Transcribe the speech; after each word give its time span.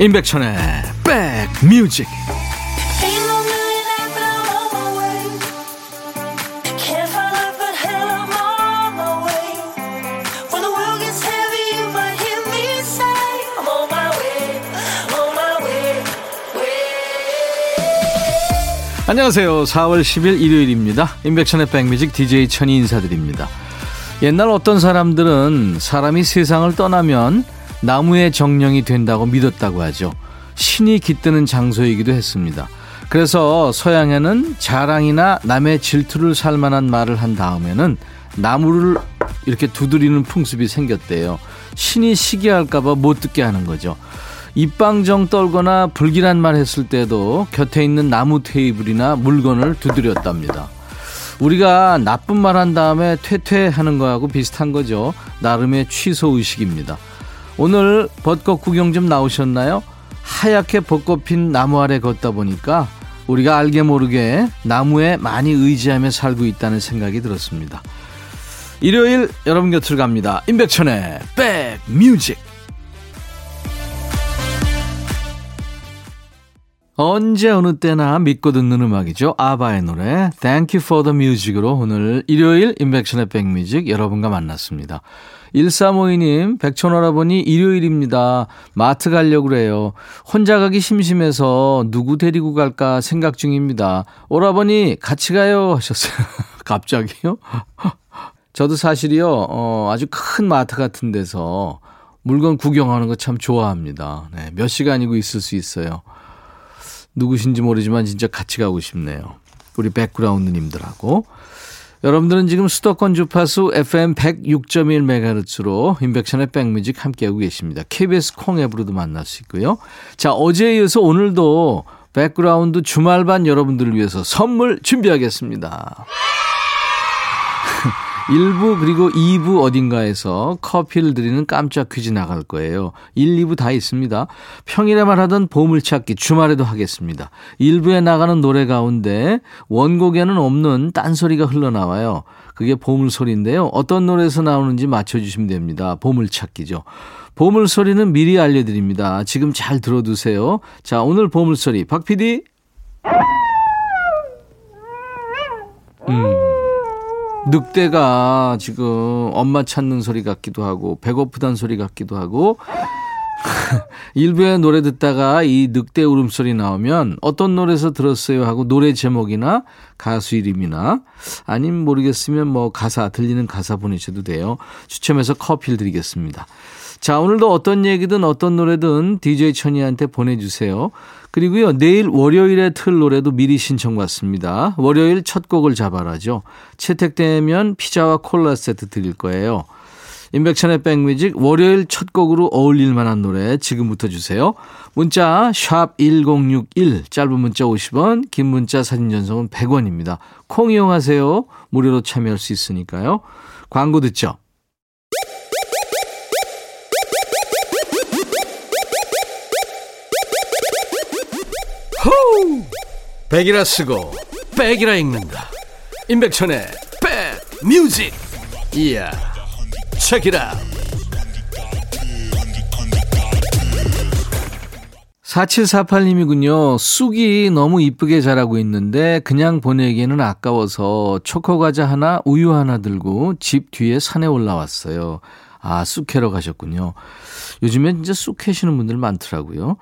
임백천의 0.00 0.56
백뮤직. 1.02 2.06
안녕하세요. 19.08 19.64
4월 19.64 20.02
10일 20.02 20.40
일요일입니다. 20.40 21.08
임백천의 21.24 21.66
백뮤직 21.66 22.12
DJ 22.12 22.46
천이 22.46 22.76
인사드립니다. 22.76 23.48
옛날 24.22 24.48
어떤 24.50 24.78
사람들은 24.78 25.78
사람이 25.80 26.22
세상을 26.22 26.76
떠나면 26.76 27.57
나무의 27.82 28.32
정령이 28.32 28.82
된다고 28.82 29.26
믿었다고 29.26 29.82
하죠. 29.82 30.12
신이 30.54 30.98
깃드는 30.98 31.46
장소이기도 31.46 32.12
했습니다. 32.12 32.68
그래서 33.08 33.72
서양에는 33.72 34.56
자랑이나 34.58 35.38
남의 35.44 35.80
질투를 35.80 36.34
살 36.34 36.58
만한 36.58 36.90
말을 36.90 37.16
한 37.16 37.36
다음에는 37.36 37.96
나무를 38.36 38.96
이렇게 39.46 39.66
두드리는 39.66 40.22
풍습이 40.24 40.68
생겼대요. 40.68 41.38
신이 41.74 42.14
시기할까봐 42.14 42.96
못 42.96 43.20
듣게 43.20 43.42
하는 43.42 43.64
거죠. 43.64 43.96
입방정 44.54 45.28
떨거나 45.28 45.86
불길한 45.88 46.38
말 46.40 46.56
했을 46.56 46.88
때도 46.88 47.46
곁에 47.52 47.84
있는 47.84 48.10
나무 48.10 48.42
테이블이나 48.42 49.16
물건을 49.16 49.76
두드렸답니다. 49.78 50.68
우리가 51.38 51.98
나쁜 51.98 52.36
말 52.38 52.56
한 52.56 52.74
다음에 52.74 53.16
퇴퇴하는 53.22 53.98
거하고 53.98 54.26
비슷한 54.26 54.72
거죠. 54.72 55.14
나름의 55.38 55.88
취소 55.88 56.36
의식입니다. 56.36 56.98
오늘 57.58 58.08
벚꽃 58.22 58.60
구경 58.60 58.92
좀 58.92 59.08
나오셨나요? 59.08 59.82
하얗게 60.22 60.80
벚꽃 60.80 61.24
핀 61.24 61.50
나무 61.50 61.80
아래 61.80 61.98
걷다 61.98 62.30
보니까 62.30 62.86
우리가 63.26 63.58
알게 63.58 63.82
모르게 63.82 64.46
나무에 64.62 65.16
많이 65.16 65.50
의지하며 65.50 66.10
살고 66.10 66.44
있다는 66.46 66.80
생각이 66.80 67.20
들었습니다. 67.20 67.82
일요일 68.80 69.28
여러분 69.46 69.70
곁을 69.72 69.96
갑니다. 69.96 70.42
임백천의 70.46 71.18
백뮤직 71.88 72.38
언제 76.94 77.48
어느 77.50 77.78
때나 77.78 78.18
믿고 78.18 78.52
듣는 78.52 78.80
음악이죠. 78.80 79.34
아바의 79.36 79.82
노래 79.82 80.30
Thank 80.40 80.78
You 80.78 80.84
for 80.84 81.04
the 81.04 81.14
Music으로 81.14 81.74
오늘 81.74 82.22
일요일 82.26 82.74
인백션의 82.78 83.26
백뮤직 83.26 83.88
여러분과 83.88 84.28
만났습니다. 84.28 85.02
1352님, 85.54 86.58
백촌오라버니 86.60 87.40
일요일입니다. 87.40 88.46
마트 88.74 89.10
가려고 89.10 89.48
그래요. 89.48 89.92
혼자 90.32 90.58
가기 90.58 90.80
심심해서 90.80 91.84
누구 91.90 92.16
데리고 92.18 92.54
갈까 92.54 93.00
생각 93.00 93.38
중입니다. 93.38 94.04
오라버니 94.28 94.96
같이 95.00 95.32
가요 95.32 95.74
하셨어요. 95.76 96.12
갑자기요? 96.64 97.38
저도 98.52 98.76
사실이요, 98.76 99.46
어, 99.48 99.90
아주 99.92 100.06
큰 100.10 100.48
마트 100.48 100.76
같은 100.76 101.12
데서 101.12 101.80
물건 102.22 102.56
구경하는 102.56 103.06
거 103.06 103.14
참 103.14 103.38
좋아합니다. 103.38 104.28
네, 104.34 104.50
몇 104.54 104.66
시간이고 104.68 105.16
있을 105.16 105.40
수 105.40 105.54
있어요. 105.56 106.02
누구신지 107.14 107.62
모르지만 107.62 108.04
진짜 108.04 108.26
같이 108.26 108.58
가고 108.58 108.80
싶네요. 108.80 109.36
우리 109.76 109.90
백그라운드님들하고. 109.90 111.24
여러분들은 112.04 112.46
지금 112.46 112.68
수도권 112.68 113.14
주파수 113.14 113.72
FM 113.74 114.14
106.1MHz로 114.14 116.00
임백천의 116.00 116.48
백뮤직 116.48 117.04
함께하고 117.04 117.38
계십니다. 117.38 117.82
KBS 117.88 118.34
콩 118.36 118.60
앱으로도 118.60 118.92
만날 118.92 119.24
수 119.24 119.42
있고요. 119.42 119.78
자, 120.16 120.32
어제에 120.32 120.76
이어서 120.76 121.00
오늘도 121.00 121.84
백그라운드 122.12 122.82
주말반 122.82 123.46
여러분들을 123.46 123.94
위해서 123.94 124.22
선물 124.22 124.80
준비하겠습니다. 124.82 126.06
1부 128.28 128.78
그리고 128.78 129.08
2부 129.08 129.62
어딘가에서 129.62 130.58
커피를 130.60 131.14
드리는 131.14 131.46
깜짝 131.46 131.88
퀴즈 131.88 132.10
나갈 132.10 132.42
거예요. 132.42 132.92
1, 133.14 133.36
2부 133.36 133.56
다 133.56 133.70
있습니다. 133.70 134.26
평일에만 134.66 135.18
하던 135.20 135.48
보물찾기 135.48 136.14
주말에도 136.14 136.62
하겠습니다. 136.62 137.30
1부에 137.58 138.02
나가는 138.02 138.38
노래 138.40 138.66
가운데 138.66 139.40
원곡에는 139.68 140.36
없는 140.36 140.92
딴소리가 140.92 141.46
흘러나와요. 141.46 142.24
그게 142.54 142.74
보물소리인데요. 142.74 143.66
어떤 143.66 144.04
노래에서 144.04 144.42
나오는지 144.42 144.86
맞춰주시면 144.86 145.48
됩니다. 145.48 145.94
보물찾기죠. 145.94 146.84
보물소리는 147.34 148.12
미리 148.12 148.38
알려드립니다. 148.38 149.24
지금 149.24 149.52
잘 149.54 149.80
들어두세요. 149.80 150.60
자, 150.82 151.02
오늘 151.02 151.28
보물소리 151.28 151.86
박 151.86 152.04
PD. 152.04 152.42
음. 156.08 156.57
늑대가 157.50 158.58
지금 158.60 159.30
엄마 159.32 159.62
찾는 159.62 160.02
소리 160.02 160.22
같기도 160.22 160.64
하고 160.64 160.98
배고프단 161.00 161.56
소리 161.56 161.76
같기도 161.76 162.16
하고 162.16 162.58
일부에 164.14 164.58
노래 164.58 164.82
듣다가 164.82 165.42
이 165.42 165.68
늑대 165.70 166.02
울음소리 166.02 166.54
나오면 166.54 167.18
어떤 167.20 167.54
노래에서 167.54 167.92
들었어요 167.92 168.44
하고 168.44 168.66
노래 168.66 168.92
제목이나 168.92 169.64
가수 169.96 170.36
이름이나 170.36 171.00
아님 171.46 171.74
모르겠으면 171.84 172.48
뭐 172.48 172.70
가사 172.70 173.08
들리는 173.08 173.46
가사 173.46 173.76
보내셔도 173.76 174.22
돼요. 174.22 174.56
추첨해서 174.86 175.34
커피를 175.34 175.76
드리겠습니다. 175.76 176.46
자, 177.00 177.20
오늘도 177.20 177.50
어떤 177.50 177.86
얘기든 177.86 178.24
어떤 178.24 178.56
노래든 178.56 179.18
DJ 179.20 179.54
천이한테 179.54 180.06
보내주세요. 180.06 180.90
그리고요, 181.30 181.72
내일 181.72 182.08
월요일에 182.08 182.70
틀 182.70 182.98
노래도 182.98 183.30
미리 183.30 183.58
신청받습니다. 183.58 184.74
월요일 184.78 185.22
첫 185.22 185.48
곡을 185.48 185.74
잡아라죠. 185.74 186.42
채택되면 186.76 187.76
피자와 187.76 188.18
콜라 188.18 188.54
세트 188.54 188.88
드릴 188.88 189.12
거예요. 189.12 189.64
인백천의 190.32 190.82
백뮤직 190.82 191.36
월요일 191.36 191.86
첫 191.86 192.12
곡으로 192.12 192.48
어울릴 192.52 192.92
만한 192.92 193.22
노래 193.22 193.56
지금부터 193.56 194.08
주세요. 194.08 194.54
문자 194.94 195.50
1061, 195.54 197.04
짧은 197.08 197.32
문자 197.32 197.64
50원, 197.64 198.30
긴 198.30 198.46
문자 198.46 198.82
사진 198.82 199.08
전송은 199.10 199.48
100원입니다. 199.48 200.18
콩 200.46 200.70
이용하세요. 200.70 201.44
무료로 201.70 202.02
참여할 202.02 202.38
수 202.38 202.52
있으니까요. 202.52 203.20
광고 203.70 204.00
듣죠. 204.00 204.36
호우! 212.08 212.64
백이라 213.28 213.64
쓰고 213.64 214.12
백이라 214.56 214.96
읽는다. 214.96 215.48
임백천의 216.08 216.66
백 217.02 217.66
뮤직. 217.66 218.12
이야. 218.74 219.10
책이라. 219.98 220.54
4748님이군요. 225.22 226.78
쑥이 226.78 227.50
너무 227.50 227.82
이쁘게 227.82 228.22
자라고 228.22 228.56
있는데 228.58 229.20
그냥 229.20 229.60
보내기에는 229.60 230.20
아까워서 230.20 231.20
초코 231.22 231.58
과자 231.58 231.84
하나, 231.84 232.22
우유 232.24 232.54
하나 232.54 232.78
들고 232.78 233.34
집 233.38 233.70
뒤에 233.70 234.00
산에 234.00 234.26
올라왔어요. 234.26 235.20
아, 235.60 235.84
쑥 235.84 236.06
캐러 236.06 236.30
가셨군요. 236.30 236.94
요즘엔 237.62 237.96
진짜 237.96 238.14
쑥 238.14 238.36
캐시는 238.38 238.76
분들 238.78 238.96
많더라고요. 238.96 239.76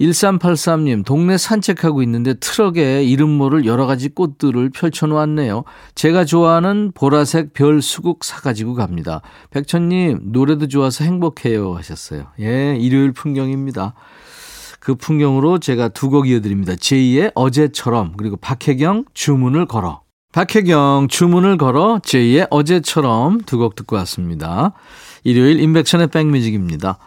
1383님, 0.00 1.04
동네 1.04 1.38
산책하고 1.38 2.02
있는데 2.02 2.34
트럭에 2.34 3.04
이름 3.04 3.30
모를 3.30 3.64
여러 3.64 3.86
가지 3.86 4.08
꽃들을 4.08 4.70
펼쳐놓았네요. 4.70 5.64
제가 5.94 6.24
좋아하는 6.24 6.92
보라색 6.94 7.52
별 7.52 7.80
수국 7.80 8.24
사가지고 8.24 8.74
갑니다. 8.74 9.20
백천님, 9.50 10.20
노래도 10.32 10.66
좋아서 10.66 11.04
행복해요. 11.04 11.74
하셨어요. 11.76 12.26
예, 12.40 12.76
일요일 12.76 13.12
풍경입니다. 13.12 13.94
그 14.80 14.94
풍경으로 14.96 15.58
제가 15.60 15.88
두 15.88 16.10
곡 16.10 16.28
이어드립니다. 16.28 16.74
제2의 16.74 17.32
어제처럼, 17.34 18.14
그리고 18.16 18.36
박혜경, 18.36 19.04
주문을 19.14 19.66
걸어. 19.66 20.02
박혜경, 20.32 21.06
주문을 21.08 21.56
걸어, 21.56 22.00
제2의 22.04 22.48
어제처럼 22.50 23.40
두 23.42 23.58
곡 23.58 23.76
듣고 23.76 23.96
왔습니다. 23.96 24.72
일요일 25.22 25.60
인백천의 25.60 26.08
백뮤직입니다. 26.08 26.98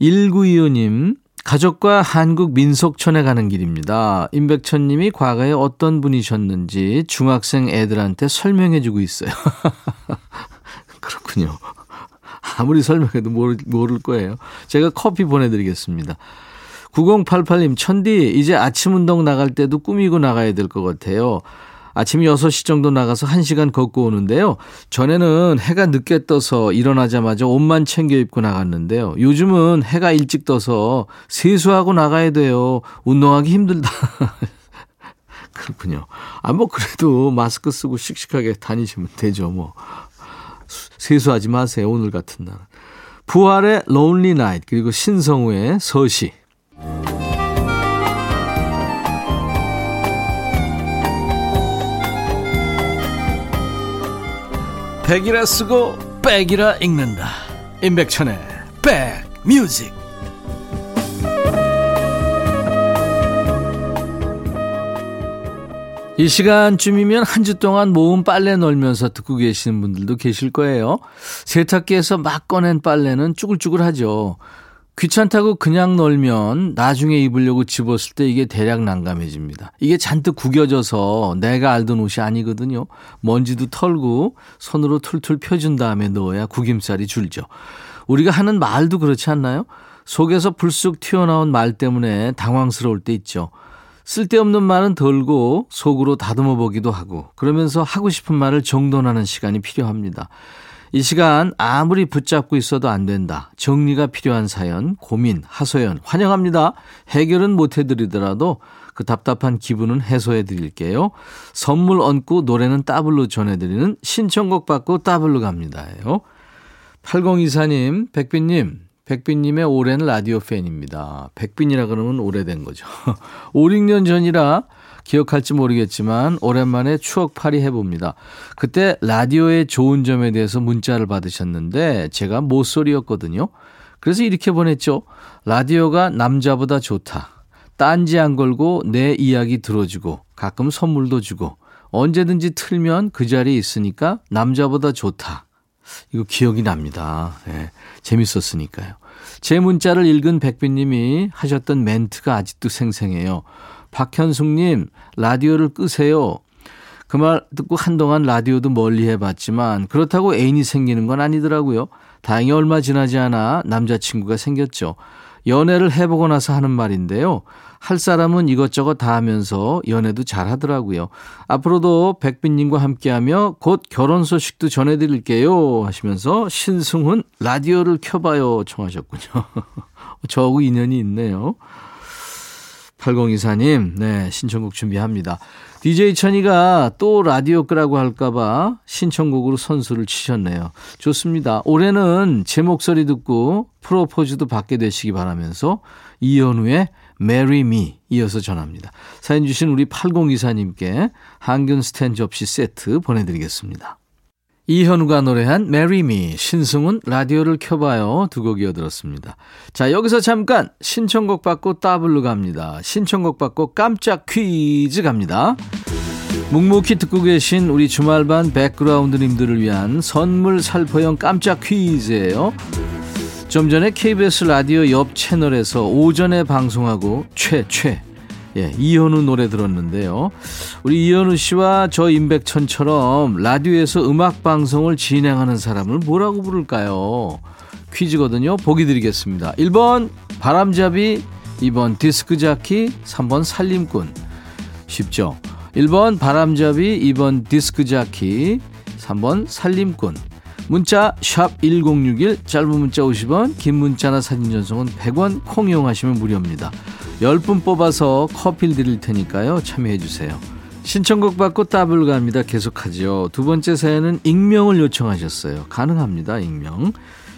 1925님, 0.00 1.16
가족과 1.46 2.02
한국 2.02 2.54
민속촌에 2.54 3.22
가는 3.22 3.48
길입니다. 3.48 4.28
임백천 4.32 4.88
님이 4.88 5.12
과거에 5.12 5.52
어떤 5.52 6.00
분이셨는지 6.00 7.04
중학생 7.06 7.68
애들한테 7.68 8.26
설명해 8.26 8.80
주고 8.80 8.98
있어요. 9.00 9.30
그렇군요. 11.00 11.56
아무리 12.58 12.82
설명해도 12.82 13.30
모를, 13.30 13.58
모를 13.64 14.00
거예요. 14.00 14.34
제가 14.66 14.90
커피 14.90 15.24
보내드리겠습니다. 15.24 16.16
9088님, 16.90 17.76
천디, 17.76 18.32
이제 18.34 18.56
아침 18.56 18.96
운동 18.96 19.24
나갈 19.24 19.50
때도 19.50 19.78
꾸미고 19.78 20.18
나가야 20.18 20.52
될 20.52 20.66
것 20.66 20.82
같아요. 20.82 21.42
아침 21.96 22.20
6시 22.20 22.66
정도 22.66 22.90
나가서 22.90 23.26
1시간 23.26 23.72
걷고 23.72 24.04
오는데요. 24.04 24.58
전에는 24.90 25.58
해가 25.58 25.86
늦게 25.86 26.26
떠서 26.26 26.72
일어나자마자 26.72 27.46
옷만 27.46 27.86
챙겨 27.86 28.16
입고 28.16 28.42
나갔는데요. 28.42 29.14
요즘은 29.18 29.82
해가 29.82 30.12
일찍 30.12 30.44
떠서 30.44 31.06
세수하고 31.28 31.94
나가야 31.94 32.32
돼요. 32.32 32.82
운동하기 33.04 33.50
힘들다. 33.50 33.88
그렇군요. 35.54 36.04
아, 36.42 36.52
뭐, 36.52 36.66
그래도 36.66 37.30
마스크 37.30 37.70
쓰고 37.70 37.96
씩씩하게 37.96 38.52
다니시면 38.60 39.08
되죠, 39.16 39.48
뭐. 39.48 39.72
세수하지 40.98 41.48
마세요, 41.48 41.90
오늘 41.90 42.10
같은 42.10 42.44
날. 42.44 42.58
부활의 43.24 43.84
Lonely 43.88 44.32
Night, 44.32 44.66
그리고 44.68 44.90
신성우의 44.90 45.78
서시. 45.80 46.34
백이라 55.06 55.44
쓰고 55.46 56.20
백이라 56.20 56.78
읽는다. 56.78 57.28
임백천의 57.80 58.38
백뮤직. 58.82 59.94
이 66.18 66.28
시간쯤이면 66.28 67.24
한 67.24 67.44
주 67.44 67.54
동안 67.54 67.90
모은 67.92 68.24
빨래 68.24 68.56
널면서 68.56 69.10
듣고 69.10 69.36
계시는 69.36 69.80
분들도 69.80 70.16
계실 70.16 70.50
거예요. 70.50 70.98
세탁기에서 71.44 72.18
막 72.18 72.48
꺼낸 72.48 72.80
빨래는 72.80 73.36
쭈글쭈글하죠. 73.36 74.38
귀찮다고 74.98 75.56
그냥 75.56 75.96
널면 75.96 76.72
나중에 76.74 77.18
입으려고 77.18 77.64
집었을 77.64 78.14
때 78.14 78.26
이게 78.26 78.46
대략 78.46 78.82
난감해집니다. 78.82 79.72
이게 79.78 79.98
잔뜩 79.98 80.36
구겨져서 80.36 81.36
내가 81.38 81.72
알던 81.72 82.00
옷이 82.00 82.24
아니거든요. 82.24 82.86
먼지도 83.20 83.66
털고 83.66 84.36
손으로 84.58 84.98
툴툴 85.00 85.36
펴준 85.36 85.76
다음에 85.76 86.08
넣어야 86.08 86.46
구김살이 86.46 87.06
줄죠. 87.06 87.42
우리가 88.06 88.30
하는 88.30 88.58
말도 88.58 88.98
그렇지 88.98 89.28
않나요? 89.28 89.66
속에서 90.06 90.52
불쑥 90.52 91.00
튀어나온 91.00 91.50
말 91.50 91.74
때문에 91.74 92.32
당황스러울 92.32 93.00
때 93.00 93.12
있죠. 93.12 93.50
쓸데없는 94.06 94.62
말은 94.62 94.94
덜고 94.94 95.66
속으로 95.68 96.16
다듬어 96.16 96.54
보기도 96.54 96.90
하고 96.90 97.28
그러면서 97.34 97.82
하고 97.82 98.08
싶은 98.08 98.34
말을 98.34 98.62
정돈하는 98.62 99.26
시간이 99.26 99.60
필요합니다. 99.60 100.28
이 100.96 101.02
시간 101.02 101.52
아무리 101.58 102.06
붙잡고 102.06 102.56
있어도 102.56 102.88
안 102.88 103.04
된다. 103.04 103.52
정리가 103.58 104.06
필요한 104.06 104.48
사연, 104.48 104.96
고민, 104.96 105.42
하소연 105.44 105.98
환영합니다. 106.02 106.72
해결은 107.10 107.50
못 107.50 107.76
해드리더라도 107.76 108.60
그 108.94 109.04
답답한 109.04 109.58
기분은 109.58 110.00
해소해 110.00 110.44
드릴게요. 110.44 111.10
선물 111.52 112.00
얹고 112.00 112.42
노래는 112.46 112.84
따블로 112.84 113.28
전해드리는 113.28 113.96
신청곡 114.02 114.64
받고 114.64 115.02
따블로 115.02 115.40
갑니다요. 115.40 116.22
8024님, 117.02 118.10
백빈님, 118.12 118.80
백빈님의 119.04 119.64
오랜 119.66 119.98
라디오 119.98 120.40
팬입니다. 120.40 121.28
백빈이라 121.34 121.88
그러면 121.88 122.20
오래된 122.20 122.64
거죠. 122.64 122.86
5, 123.52 123.68
6년 123.68 124.06
전이라 124.06 124.62
기억할지 125.06 125.54
모르겠지만 125.54 126.38
오랜만에 126.40 126.98
추억팔이 126.98 127.62
해봅니다. 127.62 128.14
그때 128.56 128.96
라디오의 129.00 129.68
좋은 129.68 130.02
점에 130.02 130.32
대해서 130.32 130.58
문자를 130.60 131.06
받으셨는데 131.06 132.08
제가 132.08 132.40
모쏠이었거든요. 132.40 133.48
그래서 134.00 134.24
이렇게 134.24 134.50
보냈죠. 134.50 135.02
라디오가 135.44 136.10
남자보다 136.10 136.80
좋다. 136.80 137.28
딴지 137.76 138.18
안 138.18 138.34
걸고 138.34 138.82
내 138.86 139.14
이야기 139.14 139.58
들어주고 139.58 140.20
가끔 140.34 140.70
선물도 140.70 141.20
주고 141.20 141.56
언제든지 141.90 142.56
틀면 142.56 143.10
그 143.10 143.28
자리에 143.28 143.54
있으니까 143.54 144.18
남자보다 144.28 144.90
좋다. 144.90 145.46
이거 146.12 146.24
기억이 146.26 146.62
납니다. 146.62 147.36
네, 147.46 147.70
재밌었으니까요. 148.02 148.94
제 149.40 149.60
문자를 149.60 150.04
읽은 150.04 150.40
백빈님이 150.40 151.30
하셨던 151.32 151.84
멘트가 151.84 152.34
아직도 152.34 152.68
생생해요. 152.68 153.44
박현숙님, 153.90 154.88
라디오를 155.16 155.70
끄세요. 155.70 156.38
그 157.08 157.18
말 157.18 157.44
듣고 157.54 157.76
한동안 157.76 158.22
라디오도 158.24 158.70
멀리 158.70 159.08
해봤지만 159.08 159.86
그렇다고 159.86 160.34
애인이 160.34 160.64
생기는 160.64 161.06
건 161.06 161.20
아니더라고요. 161.20 161.86
다행히 162.20 162.50
얼마 162.50 162.80
지나지 162.80 163.16
않아 163.18 163.62
남자친구가 163.64 164.36
생겼죠. 164.36 164.96
연애를 165.46 165.92
해보고 165.92 166.26
나서 166.26 166.52
하는 166.52 166.70
말인데요. 166.70 167.42
할 167.78 168.00
사람은 168.00 168.48
이것저것 168.48 168.94
다 168.94 169.14
하면서 169.14 169.80
연애도 169.86 170.24
잘 170.24 170.48
하더라고요. 170.48 171.08
앞으로도 171.46 172.16
백빈님과 172.20 172.78
함께하며 172.78 173.56
곧 173.60 173.82
결혼 173.88 174.24
소식도 174.24 174.68
전해드릴게요. 174.68 175.84
하시면서 175.84 176.48
신승훈 176.48 177.22
라디오를 177.38 177.98
켜봐요. 178.02 178.64
청하셨군요. 178.64 179.44
저하고 180.26 180.60
인연이 180.62 180.98
있네요. 180.98 181.54
8024님, 182.98 183.98
네, 183.98 184.30
신청곡 184.30 184.74
준비합니다. 184.74 185.38
DJ 185.80 186.14
천이가 186.14 186.92
또 186.98 187.22
라디오 187.22 187.64
끄라고 187.64 187.98
할까봐 187.98 188.78
신청곡으로 188.86 189.56
선수를 189.56 190.06
치셨네요. 190.06 190.72
좋습니다. 190.98 191.62
올해는 191.64 192.44
제 192.46 192.62
목소리 192.62 193.04
듣고 193.04 193.68
프로포즈도 193.82 194.46
받게 194.46 194.78
되시기 194.78 195.12
바라면서 195.12 195.80
이현우의 196.20 196.88
Marry 197.20 197.60
Me 197.60 198.00
이어서 198.08 198.40
전합니다. 198.40 198.90
사연 199.20 199.46
주신 199.46 199.68
우리 199.68 199.84
8024님께 199.84 201.12
항균 201.38 201.82
스탠 201.82 202.14
접시 202.14 202.46
세트 202.46 203.00
보내드리겠습니다. 203.00 203.98
이현우가 204.68 205.20
노래한 205.20 205.66
Marry 205.68 206.00
Me, 206.00 206.34
신승훈 206.36 207.00
라디오를 207.06 207.56
켜봐요 207.60 208.26
두 208.30 208.42
곡 208.42 208.60
이어들었습니다. 208.60 209.36
자 209.72 209.92
여기서 209.92 210.20
잠깐 210.20 210.70
신청곡 210.80 211.42
받고 211.42 211.74
따블로 211.74 212.22
갑니다. 212.22 212.80
신청곡 212.82 213.38
받고 213.38 213.74
깜짝 213.74 214.26
퀴즈 214.26 215.02
갑니다. 215.02 215.56
묵묵히 216.50 216.96
듣고 216.96 217.22
계신 217.22 217.68
우리 217.68 217.88
주말반 217.88 218.52
백그라운드님들을 218.52 219.60
위한 219.60 220.00
선물 220.00 220.62
살포형 220.62 221.16
깜짝 221.16 221.60
퀴즈예요. 221.60 222.52
좀 223.48 223.70
전에 223.70 223.90
KBS 223.90 224.44
라디오 224.44 224.90
옆 224.90 225.14
채널에서 225.14 225.86
오전에 225.86 226.42
방송하고 226.42 227.24
최최 227.36 228.02
예, 228.56 228.72
이현우 228.78 229.22
노래 229.22 229.48
들었는데요. 229.48 230.30
우리 230.82 231.06
이현우 231.06 231.36
씨와 231.36 231.88
저 231.90 232.10
임백천처럼 232.10 233.36
라디오에서 233.36 234.08
음악 234.08 234.42
방송을 234.42 234.96
진행하는 234.96 235.58
사람을 235.58 235.98
뭐라고 235.98 236.40
부를까요? 236.42 237.38
퀴즈거든요. 237.92 238.56
보기 238.56 238.86
드리겠습니다. 238.86 239.52
1번 239.52 240.08
바람잡이, 240.40 241.22
2번 241.60 241.98
디스크 241.98 242.38
자키, 242.38 242.90
3번 243.04 243.44
살림꾼. 243.44 244.08
쉽죠? 244.86 245.36
1번 245.74 246.18
바람잡이, 246.18 247.12
2번 247.12 247.46
디스크 247.46 247.84
자키, 247.84 248.60
3번 248.98 249.46
살림꾼. 249.46 250.16
문자 250.68 251.14
1061, 251.20 252.38
짧은 252.44 252.68
문자 252.68 253.02
50원, 253.02 253.56
긴 253.58 253.76
문자나 253.76 254.20
사진 254.20 254.50
전송은 254.50 254.86
100원 254.86 255.44
콩 255.44 255.68
이용하시면 255.68 256.18
무료입니다. 256.18 256.72
10분 257.20 257.64
뽑아서 257.64 258.28
커피를 258.34 258.74
드릴 258.74 259.00
테니까요. 259.00 259.62
참여해 259.62 259.98
주세요. 259.98 260.38
신청곡 260.82 261.36
받고 261.36 261.64
따블 261.64 262.04
갑니다. 262.06 262.42
계속하죠. 262.42 263.30
두 263.32 263.44
번째 263.44 263.74
사연은 263.74 264.20
익명을 264.22 264.78
요청하셨어요. 264.78 265.66
가능합니다. 265.68 266.38
익명. 266.40 266.92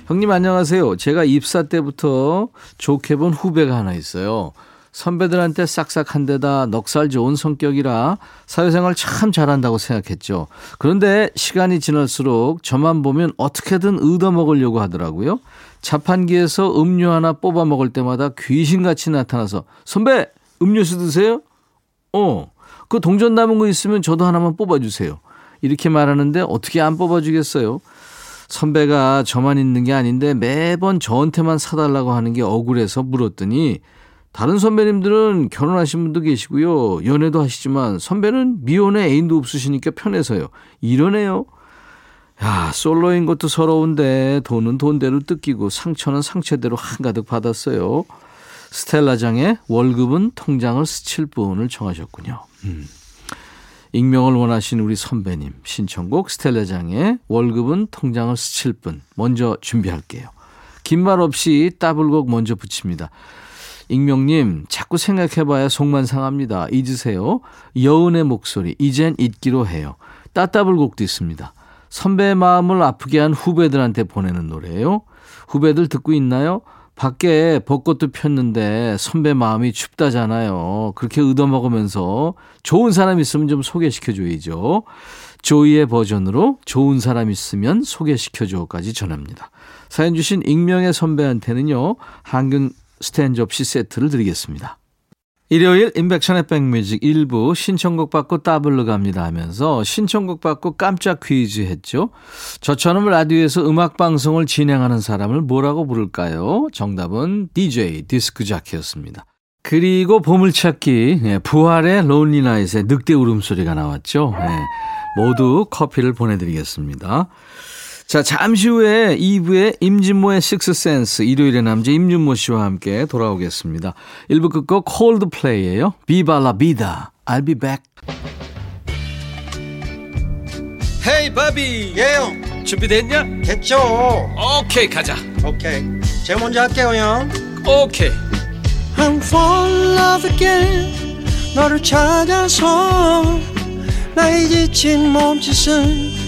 형님 0.07 0.31
안녕하세요. 0.31 0.97
제가 0.97 1.25
입사 1.25 1.63
때부터 1.63 2.49
좋게 2.79 3.17
본 3.17 3.33
후배가 3.33 3.77
하나 3.77 3.95
있어요. 3.95 4.53
선배들한테 4.93 5.65
싹싹한 5.65 6.27
데다 6.27 6.67
넉살 6.67 7.09
좋은 7.09 7.37
성격이라 7.37 8.19
사회생활 8.47 8.95
참 8.97 9.31
잘한다고 9.31 9.79
생각했죠. 9.79 10.49
그런데 10.79 11.31
시간이 11.37 11.79
지날수록 11.79 12.63
저만 12.63 13.03
보면 13.03 13.33
어떻게든 13.37 14.03
얻어먹으려고 14.03 14.81
하더라고요. 14.81 15.39
자판기에서 15.81 16.81
음료 16.81 17.11
하나 17.11 17.33
뽑아 17.33 17.65
먹을 17.65 17.91
때마다 17.91 18.31
귀신같이 18.31 19.11
나타나서 19.11 19.65
선배 19.85 20.27
음료수 20.63 20.99
드세요? 20.99 21.43
어. 22.13 22.51
그 22.89 23.01
동전 23.01 23.35
남은 23.35 23.59
거 23.59 23.69
있으면 23.69 24.03
저도 24.03 24.25
하나만 24.25 24.57
뽑아주세요. 24.57 25.21
이렇게 25.61 25.89
말하는데 25.89 26.41
어떻게 26.49 26.81
안 26.81 26.97
뽑아주겠어요? 26.97 27.81
선배가 28.49 29.25
저만 29.25 29.59
있는 29.59 29.85
게 29.85 29.93
아닌데 29.93 30.33
매번 30.33 31.01
저한테만 31.01 31.59
사달라고 31.59 32.13
하는 32.13 32.33
게 32.33 32.43
억울해서 32.43 33.03
물었더니 33.03 33.81
다른 34.33 34.59
선배님들은 34.59 35.49
결혼하신 35.51 36.03
분도 36.05 36.21
계시고요. 36.21 37.05
연애도 37.05 37.43
하시지만 37.43 37.99
선배는 37.99 38.65
미혼에 38.65 39.05
애인도 39.05 39.37
없으시니까 39.37 39.91
편해서요. 39.93 40.49
이러네요. 40.81 41.45
야, 42.43 42.71
솔로인 42.73 43.27
것도 43.27 43.49
서러운데 43.49 44.41
돈은 44.45 44.79
돈대로 44.79 45.21
뜯기고 45.21 45.71
상처는 45.71 46.23
상처대로 46.23 46.77
한가득 46.77 47.27
받았어요. 47.27 48.05
스텔라장의 48.71 49.59
월급은 49.69 50.33
통장을 50.35 50.85
스칠 50.87 51.27
뿐을 51.27 51.69
청하셨군요. 51.69 52.41
음. 52.65 52.87
익명을 53.93 54.35
원하신 54.35 54.81
우리 54.81 54.95
선배님 54.95 55.55
신청곡 55.65 56.31
스텔라장의 56.31 57.19
월급은 57.29 57.89
통장을 57.91 58.37
스칠 58.37 58.75
뿐 58.75 59.01
먼저 59.17 59.57
준비할게요. 59.61 60.29
긴 60.85 61.01
말 61.03 61.21
없이 61.21 61.71
따블곡 61.79 62.31
먼저 62.31 62.55
붙입니다. 62.55 63.11
익명님 63.89 64.67
자꾸 64.69 64.99
생각해봐야 64.99 65.71
속만 65.71 66.05
상합니다. 66.07 66.69
잊으세요. 66.71 67.41
여운의 67.83 68.25
목소리 68.25 68.77
이젠 68.79 69.15
잊기로 69.19 69.67
해요. 69.67 69.97
따따블곡도 70.35 71.03
있습니다. 71.03 71.53
선배의 71.91 72.35
마음을 72.35 72.83
아프게 72.83 73.19
한 73.19 73.33
후배들한테 73.33 74.05
보내는 74.05 74.47
노래예요. 74.49 75.03
후배들 75.49 75.89
듣고 75.89 76.13
있나요? 76.13 76.63
밖에 76.95 77.61
벚꽃도 77.61 78.11
폈는데 78.11 78.97
선배 78.99 79.33
마음이 79.33 79.73
춥다잖아요. 79.73 80.93
그렇게 80.97 81.21
얻어먹으면서 81.21 82.35
좋은 82.65 82.91
사람 82.91 83.21
있으면 83.21 83.47
좀 83.47 83.63
소개시켜줘야죠. 83.63 84.83
조이의 85.43 85.87
버전으로 85.87 86.59
좋은 86.65 86.99
사람 86.99 87.31
있으면 87.31 87.83
소개시켜줘까지 87.85 88.93
전합니다. 88.95 89.51
사연 89.89 90.17
주신 90.17 90.43
익명의 90.45 90.93
선배한테는요. 90.93 91.97
항균 92.23 92.73
스텐 93.01 93.41
접시 93.41 93.63
세트를 93.63 94.11
드리겠습니다. 94.11 94.79
일요일 95.51 95.91
임백천의 95.97 96.47
백뮤직 96.47 97.03
1부 97.03 97.55
신청곡 97.55 98.11
받고 98.11 98.39
따블로 98.39 98.85
갑니다 98.85 99.25
하면서 99.25 99.83
신청곡 99.83 100.41
받고 100.41 100.77
깜짝 100.77 101.21
퀴즈 101.21 101.63
했죠. 101.63 102.11
저처럼 102.61 103.07
라디오에서 103.07 103.69
음악 103.69 103.97
방송을 103.97 104.45
진행하는 104.45 105.01
사람을 105.01 105.41
뭐라고 105.41 105.87
부를까요? 105.87 106.69
정답은 106.73 107.49
DJ 107.55 108.03
디스크 108.03 108.45
자키였습니다. 108.45 109.25
그리고 109.63 110.21
보물찾기 110.21 111.21
네, 111.23 111.39
부활의 111.39 112.07
론리나잇의 112.07 112.85
늑대 112.87 113.15
울음소리가 113.15 113.75
나왔죠. 113.75 114.35
네, 114.39 114.59
모두 115.17 115.67
커피를 115.71 116.13
보내드리겠습니다. 116.13 117.29
자, 118.09 118.23
잠시 118.23 118.71
후에 118.71 119.19
2부의 119.19 119.77
임진모의 119.81 120.41
식스센스 120.41 121.21
일요일의 121.25 121.63
남자 121.63 121.91
임준모 121.91 122.37
씨와 122.37 122.65
함께 122.65 123.05
돌아오겠습니다. 123.05 123.93
1부 124.31 124.51
끝곡 124.51 124.87
콜드플레이예요. 124.87 125.93
비발라 126.07 126.57
비다. 126.57 127.13
I'll 127.27 127.45
be 127.45 127.55
back. 127.55 127.83
헤이 131.07 131.35
바비. 131.35 131.93
예영. 131.99 132.65
준비됐냐? 132.65 133.43
됐죠. 133.45 133.77
오케이 134.65 134.89
가자. 134.89 135.15
오케이. 135.45 135.85
제가 136.25 136.41
먼저 136.41 136.63
할게요 136.63 136.95
형. 136.95 137.29
오케이. 137.67 138.11
I'm 138.97 139.19
fall 139.23 139.71
in 139.71 139.99
love 139.99 140.31
again. 140.31 141.25
너를 141.55 141.83
찾아서 141.83 143.39
나의 144.15 144.49
지친 144.49 145.11
몸짓은 145.11 146.28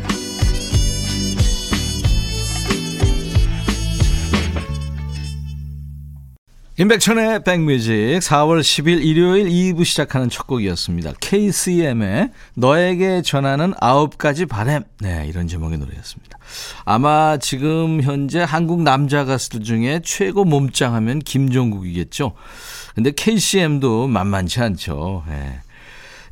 임백천의 6.81 7.43
백뮤직 7.43 7.93
4월 7.93 8.59
10일 8.61 9.05
일요일 9.05 9.45
2부 9.45 9.85
시작하는 9.85 10.31
첫 10.31 10.47
곡이었습니다. 10.47 11.13
KCM의 11.19 12.31
너에게 12.55 13.21
전하는 13.21 13.75
아홉 13.79 14.17
가지 14.17 14.47
바램. 14.47 14.81
네, 14.99 15.27
이런 15.29 15.47
제목의 15.47 15.77
노래였습니다. 15.77 16.39
아마 16.83 17.37
지금 17.37 18.01
현재 18.01 18.41
한국 18.41 18.81
남자 18.81 19.25
가수들 19.25 19.61
중에 19.61 20.01
최고 20.03 20.43
몸짱 20.43 20.95
하면 20.95 21.19
김종국이겠죠. 21.19 22.31
근데 22.95 23.11
KCM도 23.11 24.07
만만치 24.07 24.59
않죠. 24.61 25.23
네. 25.27 25.59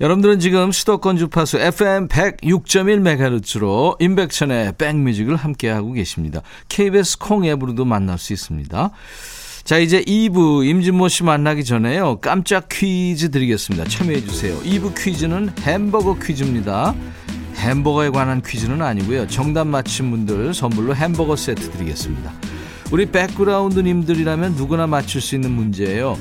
여러분들은 0.02 0.40
지금 0.40 0.72
수도권 0.72 1.18
주파수 1.18 1.60
FM 1.60 2.08
106.1MHz로 2.08 4.02
임백천의 4.02 4.74
백뮤직을 4.80 5.36
함께하고 5.36 5.92
계십니다. 5.92 6.42
KBS 6.70 7.20
콩 7.20 7.46
앱으로도 7.46 7.86
만날 7.86 8.18
수 8.18 8.34
있습니다. 8.34 8.92
자, 9.70 9.78
이제 9.78 10.02
2부 10.02 10.68
임진모 10.68 11.10
씨 11.10 11.24
만나기 11.24 11.64
전에요. 11.64 12.22
깜짝 12.22 12.70
퀴즈 12.70 13.30
드리겠습니다. 13.30 13.86
참여해 13.88 14.22
주세요. 14.22 14.60
2부 14.62 14.96
퀴즈는 14.98 15.52
햄버거 15.60 16.18
퀴즈입니다. 16.18 16.96
햄버거에 17.58 18.10
관한 18.10 18.42
퀴즈는 18.42 18.82
아니고요. 18.82 19.28
정답 19.28 19.68
맞힌 19.68 20.10
분들 20.10 20.56
선물로 20.56 20.96
햄버거 20.96 21.36
세트 21.36 21.70
드리겠습니다. 21.70 22.34
우리 22.92 23.06
백그라운드님들이라면 23.12 24.56
누구나 24.56 24.88
맞출 24.88 25.22
수 25.22 25.36
있는 25.36 25.52
문제예요. 25.52 26.18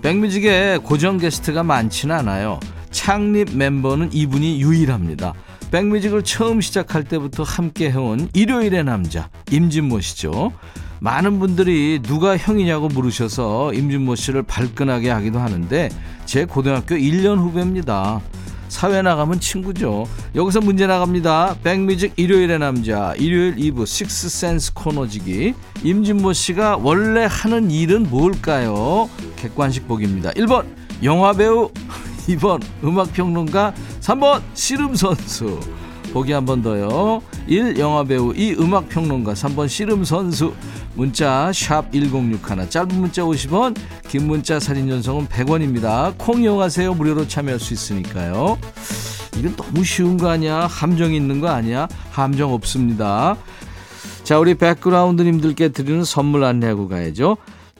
백뮤직에 0.00 0.78
고정 0.80 1.18
게스트가 1.18 1.64
많지는 1.64 2.14
않아요. 2.14 2.60
창립 2.92 3.56
멤버는 3.56 4.10
이분이 4.12 4.62
유일합니다. 4.62 5.34
백뮤직을 5.72 6.22
처음 6.22 6.60
시작할 6.60 7.02
때부터 7.02 7.44
함께 7.44 7.90
해온 7.90 8.28
일요일의 8.34 8.84
남자 8.84 9.30
임진모 9.50 10.02
씨죠. 10.02 10.52
많은 11.00 11.38
분들이 11.38 11.98
누가 12.02 12.36
형이냐고 12.36 12.88
물으셔서 12.88 13.72
임준모 13.72 14.14
씨를 14.14 14.42
발끈하게 14.42 15.08
하기도 15.08 15.38
하는데 15.38 15.88
제 16.26 16.44
고등학교 16.44 16.94
1년 16.94 17.38
후배입니다. 17.38 18.20
사회 18.68 19.00
나가면 19.00 19.40
친구죠. 19.40 20.06
여기서 20.34 20.60
문제 20.60 20.86
나갑니다. 20.86 21.56
백뮤직 21.62 22.12
일요일의 22.16 22.58
남자 22.58 23.14
일요일 23.14 23.56
2부 23.56 23.86
식스센스 23.86 24.74
코너지기 24.74 25.54
임진모 25.82 26.34
씨가 26.34 26.80
원래 26.82 27.26
하는 27.28 27.70
일은 27.70 28.10
뭘까요? 28.10 29.08
객관식 29.36 29.88
보기입니다. 29.88 30.30
1번 30.32 30.66
영화배우 31.02 31.70
2번 32.28 32.62
음악평론가 32.82 33.74
3번 34.00 34.42
씨름선수 34.54 35.60
보기 36.12 36.32
한 36.32 36.44
번 36.44 36.62
더요. 36.62 37.22
1. 37.46 37.78
영화배우 37.78 38.34
2. 38.36 38.56
음악평론가 38.58 39.32
3번 39.32 39.68
씨름선수 39.68 40.52
문자 40.94 41.50
샵1061 41.52 42.68
짧은 42.70 43.00
문자 43.00 43.22
50원 43.22 43.74
긴 44.08 44.26
문자 44.26 44.60
사진 44.60 44.88
전송은 44.88 45.28
100원입니다. 45.28 46.14
콩 46.18 46.42
이용하세요. 46.42 46.92
무료로 46.94 47.26
참여할 47.28 47.58
수 47.58 47.72
있으니까요. 47.72 48.58
이건 49.38 49.56
너무 49.56 49.82
쉬운 49.84 50.18
거 50.18 50.28
아니야? 50.28 50.66
함정 50.66 51.14
있는 51.14 51.40
거 51.40 51.48
아니야? 51.48 51.88
함정 52.10 52.52
없습니다. 52.52 53.36
자, 54.22 54.38
우리 54.38 54.54
백그라운드님들께 54.54 55.70
드리는 55.70 56.04
선물 56.04 56.44
안내하고 56.44 56.88
가야죠. 56.88 57.38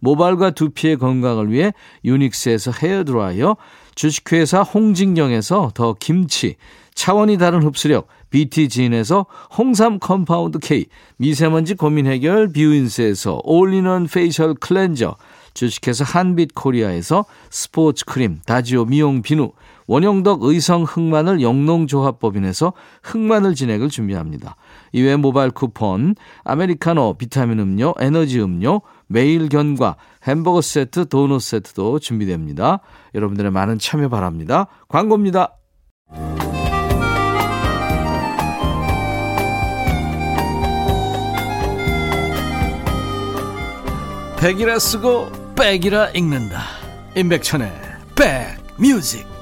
모발과 0.00 0.50
두피의 0.50 0.96
건강을 0.96 1.50
위해 1.50 1.72
유닉스에서 2.04 2.72
헤어드라이어, 2.72 3.56
주식회사 3.94 4.62
홍진경에서 4.62 5.72
더 5.74 5.94
김치, 5.98 6.56
차원이 6.94 7.38
다른 7.38 7.62
흡수력 7.62 8.08
BT진에서 8.30 9.26
홍삼 9.56 9.98
compound 9.98 10.58
K, 10.58 10.86
미세먼지 11.16 11.74
고민 11.74 12.06
해결 12.06 12.52
뷰인스에서 12.52 13.40
올리원 13.44 14.06
facial 14.06 14.54
cleanser, 14.54 15.16
주식회사 15.54 16.04
한빛 16.04 16.54
코리아에서 16.54 17.24
스포츠 17.50 18.04
크림, 18.04 18.38
다지오 18.46 18.84
미용 18.84 19.22
비누, 19.22 19.52
원형덕 19.88 20.42
의성 20.42 20.84
흑마늘 20.84 21.40
영농조합법인에서 21.40 22.74
흑마늘 23.02 23.54
진행을 23.54 23.88
준비합니다. 23.88 24.54
이외 24.92 25.16
모바일 25.16 25.50
쿠폰, 25.50 26.14
아메리카노, 26.44 27.14
비타민 27.14 27.58
음료, 27.58 27.94
에너지 27.98 28.40
음료, 28.40 28.82
매일 29.08 29.48
견과, 29.48 29.96
햄버거 30.24 30.60
세트, 30.60 31.08
도넛 31.08 31.40
세트도 31.40 31.98
준비됩니다. 31.98 32.80
여러분들의 33.14 33.50
많은 33.50 33.78
참여 33.78 34.08
바랍니다. 34.08 34.66
광고입니다. 34.88 35.54
백이라 44.40 44.78
쓰고 44.78 45.54
백이라 45.56 46.10
읽는다 46.10 46.60
임백천의 47.16 47.72
백뮤직 48.14 49.37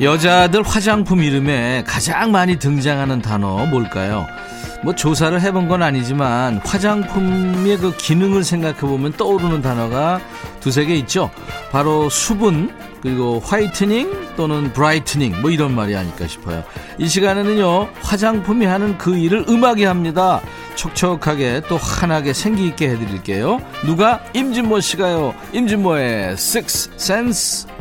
여자들 0.00 0.62
화장품 0.62 1.22
이름에 1.24 1.82
가장 1.84 2.30
많이 2.30 2.56
등장하는 2.56 3.20
단어 3.20 3.66
뭘까요? 3.66 4.26
뭐 4.84 4.94
조사를 4.94 5.40
해본 5.40 5.66
건 5.66 5.82
아니지만 5.82 6.60
화장품의 6.64 7.78
그 7.78 7.96
기능을 7.96 8.44
생각해 8.44 8.78
보면 8.78 9.12
떠오르는 9.14 9.60
단어가 9.60 10.20
두세 10.60 10.84
개 10.84 10.94
있죠. 10.96 11.30
바로 11.72 12.08
수분 12.08 12.72
그리고 13.02 13.40
whitening 13.40 14.34
또는 14.36 14.72
brightening 14.72 15.40
뭐 15.42 15.50
이런 15.50 15.74
말이 15.74 15.96
아닐까 15.96 16.28
싶어요. 16.28 16.62
이 16.98 17.08
시간에는요 17.08 17.88
화장품이 18.00 18.66
하는 18.66 18.96
그 18.98 19.16
일을 19.16 19.46
음악이 19.48 19.82
합니다. 19.82 20.40
촉촉하게 20.76 21.62
또 21.68 21.76
환하게 21.76 22.32
생기 22.32 22.66
있게 22.68 22.90
해드릴게요. 22.90 23.60
누가 23.84 24.20
임진모 24.32 24.78
씨가요. 24.78 25.34
임진모의 25.52 26.32
Six 26.34 26.90
Sense. 26.94 27.77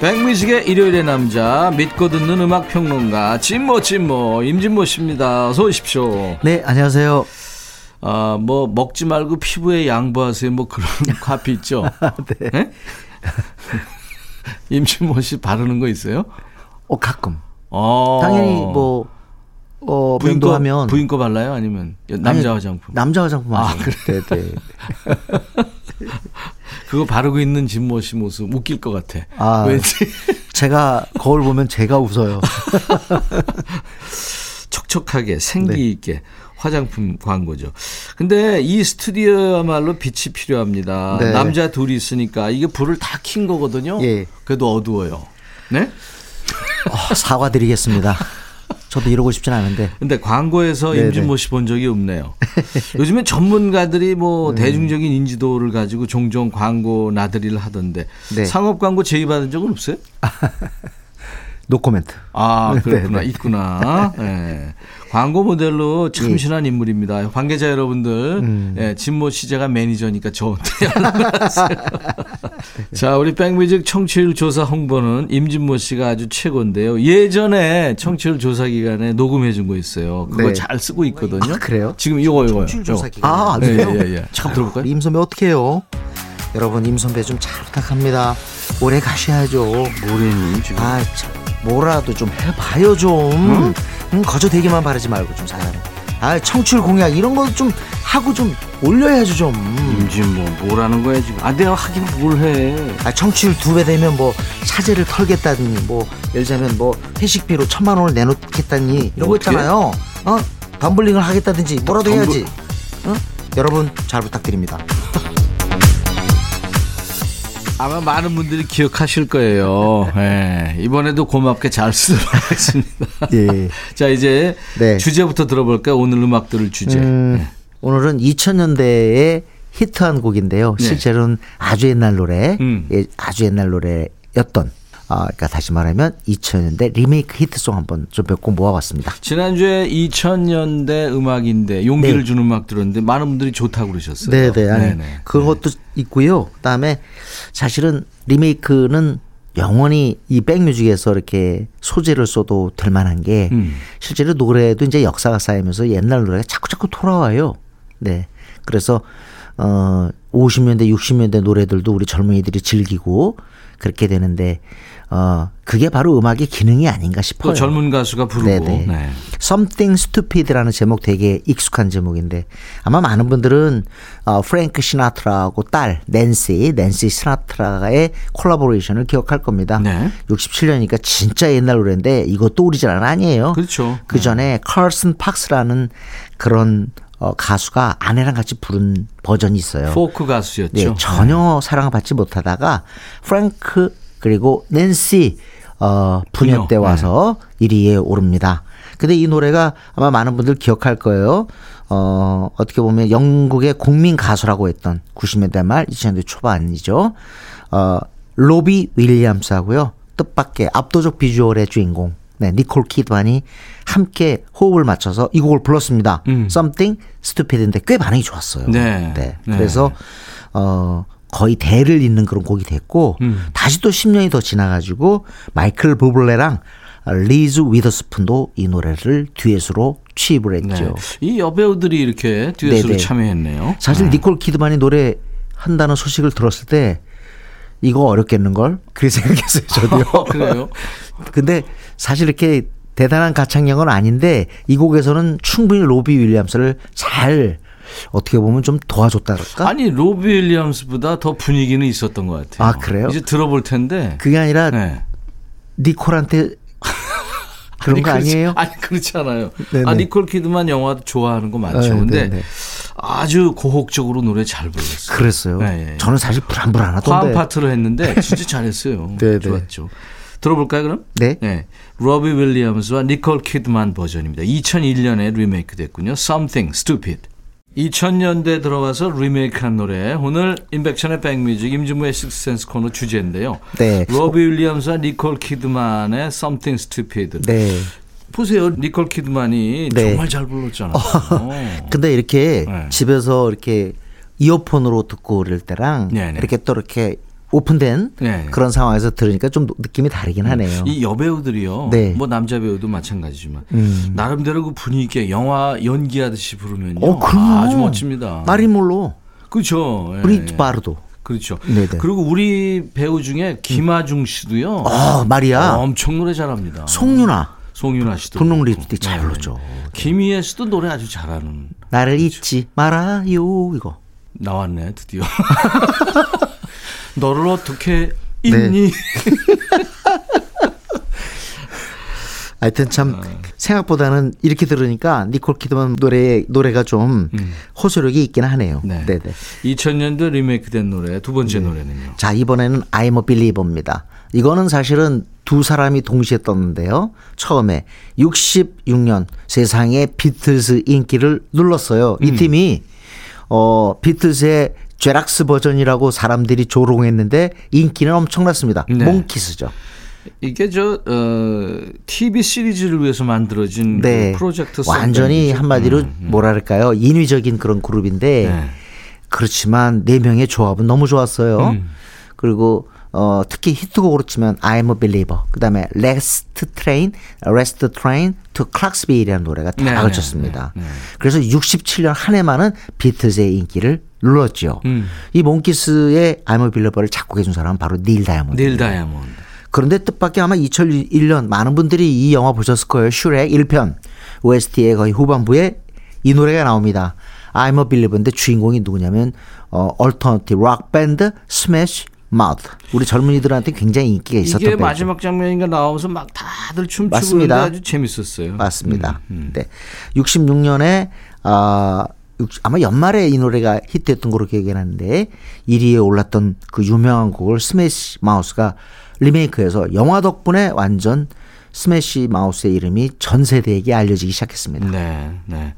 백뮤직의 0.00 0.68
일요일의 0.68 1.04
남자 1.04 1.70
믿고 1.74 2.08
듣는 2.10 2.40
음악 2.40 2.68
평론가 2.68 3.38
진모 3.40 3.80
진모 3.80 4.42
임진모 4.42 4.84
씨입니다. 4.84 5.48
어서 5.48 5.64
오십시오. 5.64 6.36
네, 6.42 6.62
안녕하세요. 6.66 7.24
아, 8.02 8.38
뭐 8.38 8.66
먹지 8.66 9.06
말고 9.06 9.36
피부에 9.38 9.86
양보하세요. 9.86 10.50
뭐 10.50 10.68
그런 10.68 10.86
카피 11.20 11.52
있죠. 11.54 11.84
네. 12.38 12.50
네? 12.50 12.70
임진모 14.68 15.18
씨 15.22 15.38
바르는 15.40 15.80
거 15.80 15.88
있어요? 15.88 16.24
어, 16.88 16.98
가끔. 16.98 17.38
어. 17.70 18.20
당연히 18.22 18.52
뭐, 18.52 19.06
어, 19.86 20.18
부인 20.18 20.40
거 20.40 20.58
면도하면. 20.58 20.86
부인 20.88 21.06
거 21.06 21.18
발라요? 21.18 21.52
아니면 21.52 21.96
남자 22.08 22.30
아니, 22.30 22.46
화장품? 22.46 22.94
남자 22.94 23.22
화장품 23.22 23.54
아, 23.54 23.66
하죠. 23.68 23.90
네, 24.06 24.20
네. 24.20 24.54
그거 26.88 27.04
바르고 27.04 27.40
있는 27.40 27.66
진모 27.66 28.00
씨 28.00 28.16
모습 28.16 28.52
웃길 28.54 28.80
것 28.80 28.90
같아. 28.92 29.24
아. 29.38 29.64
왠지 29.66 29.94
제가 30.52 31.06
거울 31.18 31.42
보면 31.42 31.68
제가 31.68 31.98
웃어요. 31.98 32.40
촉촉하게 34.70 35.38
생기 35.38 35.72
네. 35.74 35.88
있게 35.90 36.22
화장품 36.56 37.16
광고죠. 37.18 37.72
근데 38.16 38.60
이 38.60 38.82
스튜디오야말로 38.82 39.98
빛이 39.98 40.32
필요합니다. 40.32 41.18
네. 41.20 41.32
남자 41.32 41.70
둘이 41.70 41.94
있으니까 41.94 42.50
이게 42.50 42.66
불을 42.66 42.98
다 42.98 43.18
킨 43.22 43.46
거거든요. 43.46 43.98
예. 44.02 44.26
그래도 44.44 44.72
어두워요. 44.74 45.26
네? 45.70 45.90
어, 46.90 47.14
사과드리겠습니다. 47.14 48.16
저도 48.88 49.10
이러고 49.10 49.30
싶진 49.32 49.52
않은데. 49.52 49.90
근데 49.98 50.18
광고에서 50.20 50.92
네네. 50.92 51.06
임진모 51.08 51.36
씨 51.36 51.50
본 51.50 51.66
적이 51.66 51.88
없네요. 51.88 52.34
요즘엔 52.98 53.24
전문가들이 53.24 54.14
뭐 54.14 54.50
음. 54.50 54.54
대중적인 54.54 55.10
인지도를 55.12 55.70
가지고 55.72 56.06
종종 56.06 56.50
광고 56.50 57.10
나들이를 57.12 57.58
하던데 57.58 58.06
네. 58.34 58.44
상업 58.46 58.78
광고 58.78 59.02
제의받은 59.02 59.50
적은 59.50 59.70
없어요? 59.70 59.96
노코멘트. 61.68 62.14
아, 62.32 62.76
그렇구나. 62.82 63.18
네네. 63.20 63.26
있구나. 63.30 64.12
예. 64.20 64.74
광고 65.10 65.44
모델로 65.44 66.10
참신한 66.10 66.66
인물입니다. 66.66 67.30
관계자 67.30 67.70
여러분들, 67.70 68.10
음. 68.42 68.74
예, 68.78 68.94
진모 68.94 69.30
씨 69.30 69.46
제가 69.48 69.68
매니저니까 69.68 70.30
저한테 70.32 70.70
연락하세요. 70.96 71.68
자, 72.94 73.16
우리 73.16 73.34
백뮤직 73.34 73.84
청취율 73.86 74.34
조사 74.34 74.64
홍보는 74.64 75.28
임진모 75.30 75.76
씨가 75.78 76.08
아주 76.08 76.28
최고인데요. 76.28 77.00
예전에 77.00 77.94
청취율 77.96 78.38
조사 78.38 78.66
기간에 78.66 79.12
녹음해 79.12 79.52
준 79.52 79.66
거 79.66 79.76
있어요. 79.76 80.26
그거 80.30 80.44
네. 80.48 80.52
잘 80.52 80.78
쓰고 80.78 81.04
있거든요. 81.06 81.54
아, 81.54 81.58
그래요? 81.58 81.94
지금 81.96 82.20
이거 82.20 82.44
이거요. 82.44 82.66
아, 83.22 83.58
예, 83.62 83.66
그래요? 83.66 83.92
예, 83.96 84.14
예. 84.16 84.24
잠깐 84.32 84.54
들어볼까요? 84.54 84.84
임 84.90 85.00
선배 85.00 85.18
어떻게 85.18 85.46
해요? 85.46 85.82
여러분, 86.54 86.84
임 86.86 86.96
선배 86.98 87.22
좀 87.22 87.38
잘 87.40 87.64
부탁합니다. 87.64 88.34
오래 88.80 88.98
가셔야죠. 89.00 89.64
뭐래니 89.64 90.62
지금? 90.62 90.82
아, 90.82 91.00
참, 91.16 91.30
뭐라도 91.64 92.14
좀 92.14 92.28
해봐요 92.30 92.96
좀. 92.96 93.32
음, 93.32 93.74
거저 94.24 94.48
대기만 94.48 94.82
바라지 94.82 95.08
말고 95.08 95.34
좀 95.34 95.46
사연. 95.46 95.66
아, 96.20 96.38
청취율 96.38 96.80
공약 96.82 97.08
이런 97.16 97.34
거 97.34 97.46
좀 97.54 97.70
하고 98.02 98.32
좀 98.32 98.54
올려야죠 98.82 99.34
좀. 99.34 99.54
임진모 100.00 100.66
뭐라는 100.66 101.02
거야 101.02 101.20
지금? 101.20 101.36
아, 101.42 101.52
내가 101.52 101.74
하긴 101.74 102.04
뭘 102.18 102.38
해? 102.38 102.76
아, 103.04 103.12
청취율 103.12 103.56
두 103.58 103.74
배 103.74 103.84
되면 103.84 104.16
뭐 104.16 104.32
사제를 104.64 105.04
털겠다니 105.04 105.80
뭐 105.86 106.06
예를 106.34 106.46
들자면 106.46 106.76
뭐 106.78 106.94
회식비로 107.20 107.68
천만 107.68 107.98
원을 107.98 108.14
내놓겠다니 108.14 109.12
이런 109.16 109.28
거 109.28 109.34
어떻게? 109.34 109.50
있잖아요. 109.50 109.92
어? 110.24 110.38
덤블링을 110.80 111.20
하겠다든지 111.20 111.80
뭐라도 111.84 112.10
덤블- 112.10 112.14
해야지. 112.14 112.44
어? 113.04 113.14
여러분 113.56 113.90
잘 114.06 114.20
부탁드립니다. 114.22 114.78
아마 117.78 118.00
많은 118.00 118.34
분들이 118.34 118.64
기억하실 118.64 119.28
거예요. 119.28 120.10
예, 120.16 120.76
이번에도 120.80 121.26
고맙게 121.26 121.68
잘 121.68 121.92
쓰도록 121.92 122.34
하겠습니다. 122.34 123.06
예. 123.34 123.68
자, 123.94 124.08
이제 124.08 124.56
네. 124.78 124.96
주제부터 124.96 125.46
들어볼까요? 125.46 125.98
오늘 125.98 126.18
음악 126.18 126.48
들을 126.48 126.70
주제. 126.70 126.98
음, 126.98 127.36
네. 127.38 127.46
오늘은 127.82 128.18
2000년대에 128.18 129.42
히트한 129.72 130.22
곡인데요. 130.22 130.76
네. 130.78 130.84
실제로는 130.84 131.36
아주 131.58 131.88
옛날 131.88 132.16
노래, 132.16 132.56
음. 132.60 132.86
예, 132.92 133.04
아주 133.18 133.44
옛날 133.44 133.68
노래였던. 133.68 134.70
아, 135.08 135.22
그러니까 135.26 135.46
다시 135.46 135.72
말하면 135.72 136.12
2000년대 136.26 136.94
리메이크 136.94 137.36
히트송 137.38 137.76
한번 137.76 138.06
좀 138.10 138.24
몇 138.26 138.40
곡 138.40 138.54
모아봤습니다. 138.56 139.14
지난주에 139.20 139.88
2000년대 139.88 141.12
음악인데 141.12 141.86
용기를 141.86 142.20
네. 142.20 142.24
주는 142.24 142.42
음악 142.42 142.66
들었는데 142.66 143.02
많은 143.02 143.26
분들이 143.28 143.52
좋다고 143.52 143.92
그러셨어요. 143.92 144.30
네네. 144.52 144.70
아니, 144.70 144.84
네네. 144.88 145.04
그런 145.24 145.46
것도 145.46 145.70
있고요. 145.94 146.46
그다음에 146.54 147.00
사실은 147.52 148.04
리메이크는 148.26 149.20
영원히 149.58 150.18
이 150.28 150.40
백뮤직에서 150.42 151.12
이렇게 151.12 151.66
소재를 151.80 152.26
써도 152.26 152.70
될 152.76 152.90
만한 152.90 153.22
게 153.22 153.48
음. 153.52 153.74
실제로 154.00 154.34
노래도 154.34 154.84
이제 154.84 155.02
역사가 155.02 155.38
쌓이면서 155.38 155.88
옛날 155.90 156.24
노래가 156.24 156.42
자꾸 156.46 156.68
자꾸 156.68 156.88
돌아와요. 156.90 157.54
네. 157.98 158.26
그래서 158.66 159.00
어 159.56 160.10
50년대 160.34 160.92
60년대 160.92 161.42
노래들도 161.42 161.90
우리 161.92 162.04
젊은이들이 162.04 162.60
즐기고 162.60 163.38
그렇게 163.78 164.06
되는데 164.08 164.60
어 165.08 165.50
그게 165.64 165.88
바로 165.88 166.18
음악의 166.18 166.46
기능이 166.46 166.88
아닌가 166.88 167.22
싶어요. 167.22 167.52
또 167.52 167.54
젊은 167.54 167.90
가수가 167.90 168.26
부르고. 168.26 168.48
네네. 168.48 168.86
네. 168.86 169.10
Something 169.40 170.00
Stupid라는 170.00 170.72
제목 170.72 171.00
되게 171.00 171.40
익숙한 171.44 171.90
제목인데 171.90 172.44
아마 172.82 173.00
많은 173.00 173.28
분들은 173.28 173.84
어, 174.24 174.40
프랭크 174.42 174.82
시나트라하고 174.82 175.62
딸 175.64 176.00
낸시 176.06 176.72
낸시 176.74 177.08
시나트라의 177.08 178.10
collaboration을 178.32 179.04
기억할 179.04 179.42
겁니다. 179.42 179.78
네. 179.78 180.10
67년이니까 180.28 181.00
진짜 181.02 181.52
옛날 181.52 181.76
노래인데 181.76 182.24
이것도 182.26 182.64
오리지널 182.64 183.04
아니에요. 183.04 183.52
그렇죠. 183.52 183.98
그 184.06 184.20
전에 184.20 184.58
칼슨 184.64 185.16
팍스라는 185.16 185.90
그런 186.36 186.88
어, 187.18 187.32
가수가 187.32 187.96
아내랑 187.98 188.34
같이 188.34 188.56
부른 188.60 189.08
버전이 189.22 189.58
있어요. 189.58 189.90
포크 189.92 190.26
가수였죠. 190.26 190.72
네, 190.74 190.94
전혀 190.98 191.60
사랑을 191.62 191.90
받지 191.90 192.14
못하다가 192.14 192.82
프랭크 193.22 194.05
그리고 194.26 194.66
낸시 194.70 195.38
어, 195.78 196.20
부녀, 196.32 196.66
때 196.66 196.74
와서 196.74 197.36
1위에 197.60 198.04
오릅니다. 198.04 198.64
근데 198.98 199.14
이 199.14 199.28
노래가 199.28 199.74
아마 199.94 200.10
많은 200.10 200.36
분들 200.36 200.56
기억할 200.56 200.96
거예요. 200.96 201.46
어, 201.88 202.50
어떻게 202.56 202.80
보면 202.80 203.12
영국의 203.12 203.74
국민 203.74 204.16
가수라고 204.16 204.66
했던 204.66 205.00
90년대 205.14 205.64
말 205.64 205.86
2000년대 205.86 206.26
초반이죠. 206.26 207.12
어, 207.70 207.98
로비 208.34 208.90
윌리엄스하고요. 208.96 209.92
뜻밖의 210.16 210.70
압도적 210.72 211.18
비주얼의 211.18 211.68
주인공. 211.68 212.16
네, 212.38 212.50
니콜 212.50 212.82
키드만이 212.88 213.44
함께 213.84 214.44
호흡을 214.58 214.82
맞춰서 214.82 215.30
이 215.32 215.40
곡을 215.40 215.62
불렀습니다. 215.62 216.24
음. 216.26 216.48
Something 216.50 217.00
Stupid인데 217.22 217.80
꽤 217.86 217.96
반응이 217.96 218.24
좋았어요. 218.24 218.66
네. 218.66 219.12
네. 219.14 219.36
네. 219.44 219.56
그래서 219.56 219.92
어 220.52 221.04
거의 221.36 221.56
대를 221.56 222.00
잇는 222.00 222.24
그런 222.24 222.42
곡이 222.42 222.64
됐고 222.64 223.18
음. 223.20 223.44
다시 223.52 223.82
또 223.82 223.90
10년이 223.90 224.30
더 224.30 224.40
지나가지고 224.40 225.26
마이클 225.52 225.94
부블레랑 225.94 226.60
리즈 227.28 227.60
위더스푼도 227.60 228.52
이 228.56 228.68
노래를 228.68 229.26
듀엣으로 229.34 230.00
취입을 230.14 230.58
네. 230.62 230.72
했죠. 230.72 230.94
이 231.20 231.38
여배우들이 231.38 232.00
이렇게 232.00 232.54
듀엣으로 232.56 232.88
네네. 232.88 232.96
참여했네요. 232.96 233.76
사실 233.78 234.06
네. 234.06 234.12
니콜 234.12 234.38
키드만이 234.38 234.78
노래 234.78 235.16
한다는 235.54 235.94
소식을 235.94 236.32
들었을 236.32 236.64
때 236.68 237.00
이거 237.82 238.00
어렵겠는 238.04 238.54
걸 238.54 238.78
그렇게 238.94 239.10
생각했어요 239.10 239.66
저도요. 239.66 240.04
어, 240.16 240.24
그래요? 240.24 240.70
근데 241.32 241.62
사실 241.98 242.28
이렇게 242.28 242.62
대단한 242.94 243.34
가창력은 243.34 243.90
아닌데 243.90 244.46
이 244.68 244.78
곡에서는 244.78 245.40
충분히 245.42 245.82
로비 245.82 246.16
윌리엄스를 246.16 246.78
잘 246.94 247.58
어떻게 248.10 248.38
보면 248.38 248.62
좀 248.62 248.78
도와줬다랄까? 248.86 249.68
아니 249.68 249.90
로비 249.90 250.26
윌리엄스보다 250.26 251.18
더 251.18 251.34
분위기는 251.34 251.84
있었던 251.86 252.26
것 252.26 252.50
같아요. 252.50 252.68
아, 252.68 252.72
그래요? 252.72 253.08
이제 253.10 253.20
들어볼 253.20 253.62
텐데. 253.62 254.16
그게 254.20 254.38
아니라 254.38 254.70
네. 254.70 255.02
니콜한테 255.78 256.50
그런 257.80 258.02
거 258.02 258.10
그렇지- 258.10 258.14
아니에요? 258.14 258.52
아니 258.56 258.70
그렇지 258.80 259.16
않아요. 259.18 259.50
네네. 259.70 259.84
아 259.90 259.94
니콜 259.94 260.26
키드만 260.26 260.68
영화 260.68 260.96
좋아하는 261.04 261.50
거 261.50 261.58
많죠. 261.58 261.80
네, 261.80 261.88
근데 261.90 262.22
네, 262.28 262.36
네. 262.38 262.42
아주 262.96 263.52
고혹적으로 263.54 264.22
노래 264.22 264.44
잘 264.44 264.70
불렀어요. 264.70 265.16
그랬어요. 265.16 265.58
네, 265.58 265.84
네. 265.84 265.94
저는 265.98 266.16
사실 266.18 266.42
불안불안하던데. 266.48 267.10
화음 267.10 267.32
파트를 267.34 267.70
했는데 267.70 268.18
진짜 268.20 268.44
잘했어요. 268.48 269.16
네, 269.18 269.32
네. 269.32 269.38
좋았죠. 269.38 269.88
들어볼까요 270.40 270.82
그럼? 270.84 271.04
네. 271.16 271.66
로비 271.98 272.28
윌리엄스와 272.30 273.02
니콜 273.04 273.40
키드만 273.42 273.94
버전입니다. 273.94 274.42
2001년에 274.42 275.34
리메이크 275.34 275.76
됐군요. 275.76 276.12
Something 276.12 276.70
Stupid. 276.74 277.22
2000년대 277.76 278.62
들어가서 278.62 279.10
리메이크한 279.10 279.76
노래. 279.76 280.14
오늘 280.14 280.56
인백션의 280.70 281.20
백뮤직 281.20 281.72
임진무의 281.72 282.12
식스센스 282.12 282.66
코너 282.66 282.88
주제인데요. 282.88 283.60
네. 283.78 284.06
로비 284.08 284.38
윌리엄스와 284.38 284.96
니콜 284.96 285.38
키드만의 285.38 286.28
Something 286.28 286.80
Stupid. 286.82 287.42
네. 287.42 287.78
보세요. 288.32 288.70
니콜 288.70 289.08
키드만이 289.08 289.90
네. 289.94 290.08
정말 290.08 290.28
잘 290.28 290.46
불렀잖아요. 290.46 290.94
근데 291.90 292.12
이렇게 292.14 292.64
네. 292.66 292.86
집에서 292.88 293.48
이렇게 293.50 293.92
이어폰으로 294.38 295.06
듣고 295.06 295.38
그럴 295.38 295.60
때랑 295.60 296.08
네, 296.12 296.32
네. 296.32 296.38
이렇게 296.38 296.56
또 296.58 296.72
이렇게 296.72 297.16
오픈된 297.56 298.10
네. 298.20 298.46
그런 298.50 298.70
상황에서 298.70 299.10
들으니까 299.10 299.48
좀 299.48 299.66
느낌이 299.78 300.10
다르긴 300.10 300.44
하네요. 300.46 300.84
이 300.86 301.02
여배우들이요. 301.02 301.88
네. 301.90 302.10
뭐 302.10 302.26
남자 302.26 302.58
배우도 302.60 302.86
마찬가지지만 302.86 303.64
음. 303.72 304.12
나름대로 304.14 304.62
그 304.62 304.72
분위기 304.74 305.04
있게 305.04 305.30
영화 305.30 305.76
연기하듯이 305.82 306.56
부르면요. 306.56 307.00
어, 307.06 307.18
그럼요. 307.18 307.58
아주 307.66 307.76
멋집니다. 307.78 308.42
마리몰로, 308.46 309.14
그렇죠. 309.48 310.12
예, 310.18 310.22
브리트 310.22 310.52
예. 310.52 310.56
바르도. 310.58 310.98
그렇죠. 311.22 311.58
네네. 311.66 311.88
그리고 311.98 312.22
우리 312.22 312.90
배우 312.94 313.20
중에 313.22 313.58
김아중 313.62 314.26
씨도요. 314.26 314.70
어, 314.70 315.24
마리아. 315.24 315.76
엄청 315.76 316.18
노래 316.18 316.34
잘합니다. 316.34 316.86
송윤아, 316.86 317.56
송윤아 317.72 318.16
씨도. 318.16 318.38
분홍. 318.38 318.64
립스틱 318.64 319.00
잘 319.00 319.16
네. 319.18 319.22
불렀죠. 319.24 319.58
김희애 319.94 320.42
씨도 320.42 320.66
노래 320.66 320.88
아주 320.90 321.08
잘하는 321.10 321.70
나를 321.88 322.20
잊지 322.20 322.68
말아요, 322.74 323.72
이거. 323.74 323.96
나왔네 324.34 324.92
드디어. 324.94 325.22
너를 327.16 327.48
어떻게 327.48 328.10
네. 328.42 328.48
잊니? 328.50 328.90
하여튼 332.58 332.88
참 332.88 333.16
아. 333.16 333.22
생각보다는 333.58 334.32
이렇게 334.42 334.66
들으니까 334.66 335.26
니콜 335.26 335.56
키드만 335.58 335.96
노래 335.96 336.42
노래가 336.48 336.82
좀 336.84 337.28
호소력이 337.82 338.22
있긴 338.24 338.44
하네요. 338.44 338.80
네. 338.82 339.04
네, 339.06 339.18
네. 339.18 339.32
2000년도 339.62 340.30
리메이크된 340.30 340.88
노래 340.90 341.20
두 341.20 341.32
번째 341.32 341.60
노래는요. 341.60 342.14
자, 342.16 342.32
이번에는 342.32 342.82
I'm 342.90 343.16
a 343.18 343.22
Believer입니다. 343.26 344.06
이거는 344.32 344.68
사실은 344.68 345.24
두 345.44 345.62
사람이 345.62 346.02
동시에 346.02 346.38
떴는데요. 346.38 347.12
처음에 347.36 347.84
66년 348.18 349.26
세상에 349.46 350.06
비틀즈 350.16 350.82
인기를 350.86 351.42
눌렀어요. 351.52 352.18
음. 352.20 352.26
이 352.26 352.32
팀이 352.36 352.82
어 353.48 353.98
비틀즈의 354.00 354.74
죄락스 354.98 355.44
버전이라고 355.44 356.10
사람들이 356.10 356.66
조롱했는데 356.66 357.50
인기는 357.70 358.12
엄청났습니다. 358.14 358.86
네. 358.88 359.04
몽키스죠. 359.04 359.70
이게 360.40 360.68
저 360.70 361.00
어, 361.06 361.80
TV 362.06 362.42
시리즈를 362.42 363.00
위해서 363.00 363.22
만들어진 363.24 364.00
네. 364.00 364.32
그 364.32 364.38
프로젝트 364.38 364.82
완전히. 364.86 365.52
한마디로 365.52 365.98
음, 365.98 366.14
음. 366.22 366.30
뭐랄까요? 366.30 366.92
인위적인 366.94 367.58
그런 367.58 367.80
그룹인데 367.80 368.48
네. 368.48 368.70
그렇지만 369.28 370.04
네 370.04 370.18
명의 370.18 370.48
조합은 370.48 370.86
너무 370.86 371.06
좋았어요. 371.06 371.58
음. 371.58 371.88
그리고 372.34 372.88
어, 373.16 373.42
특히 373.48 373.72
히트곡으로 373.72 374.24
치면 374.24 374.56
I'm 374.58 374.90
a 374.90 375.00
Believer, 375.00 375.44
그 375.50 375.58
다음에 375.58 375.86
Last 375.96 376.66
Train, 376.74 377.12
Last 377.46 377.88
Train 377.88 378.34
to 378.52 378.66
Clarksville이라는 378.76 379.42
노래가 379.42 379.70
네, 379.70 379.84
대박을 379.84 380.10
네, 380.10 380.14
쳤습니다. 380.14 380.72
네, 380.76 380.82
네. 380.82 380.88
그래서 381.18 381.38
67년 381.38 382.12
한 382.14 382.34
해만은 382.34 382.72
비틀즈의 382.98 383.56
인기를 383.56 384.02
눌렀죠. 384.22 384.82
음. 384.84 385.08
이 385.32 385.42
몽키스의 385.42 386.42
I'm 386.44 386.64
a 386.64 386.70
Believer를 386.70 387.08
작곡해 387.08 387.42
준 387.42 387.54
사람은 387.54 387.78
바로 387.78 387.96
닐 388.02 388.22
다이아몬드. 388.24 388.60
닐 388.60 388.76
다이아몬드. 388.76 389.28
그런데 389.70 389.98
뜻밖의 389.98 390.42
아마 390.42 390.54
2001년 390.54 391.48
많은 391.48 391.74
분들이 391.74 392.10
이 392.10 392.34
영화 392.34 392.52
보셨을 392.52 392.86
거예요. 392.88 393.10
슈렉 393.10 393.50
1편 393.50 393.94
OST의 394.42 394.94
거의 394.94 395.12
후반부에 395.12 395.80
이 396.22 396.34
노래가 396.34 396.64
나옵니다. 396.64 397.14
I'm 397.54 397.78
a 397.78 397.88
Believer인데 397.88 398.32
주인공이 398.32 398.80
누구냐면 398.80 399.32
어 399.70 399.88
alternative 399.98 400.62
rock 400.62 400.92
밴드 400.92 401.30
스매시 401.48 402.04
마우스. 402.36 402.68
우리 402.92 403.04
젊은이들한테 403.04 403.72
굉장히 403.72 404.10
인기가 404.14 404.38
있었던 404.40 404.60
이게 404.60 404.70
밴드. 404.70 404.82
마지막 404.82 405.20
장면인가 405.20 405.66
나오면서 405.66 406.08
막 406.08 406.28
다들 406.32 406.86
춤추고 406.86 407.16
맞습니다. 407.16 407.62
아주 407.62 407.80
재밌었어요. 407.80 408.54
맞습니다. 408.54 409.20
음, 409.30 409.50
네. 409.52 409.64
66년에 410.16 411.10
아 411.42 412.06
아마 412.62 412.80
연말에 412.80 413.28
이 413.28 413.38
노래가 413.38 413.80
히트했던 413.88 414.30
걸로 414.30 414.46
기억이 414.46 414.72
나는데 414.72 415.30
1위에 415.68 416.04
올랐던 416.04 416.56
그 416.70 416.84
유명한 416.84 417.30
곡을 417.30 417.60
스매시 417.60 418.18
마우스가 418.20 418.74
리메이크해서 419.20 419.94
영화 419.94 420.20
덕분에 420.20 420.70
완전 420.74 421.28
스매시 421.72 422.28
마우스의 422.30 422.74
이름이 422.74 423.10
전 423.18 423.44
세대에게 423.44 423.94
알려지기 423.94 424.32
시작했습니다. 424.32 424.90
네, 424.90 425.38
네. 425.46 425.74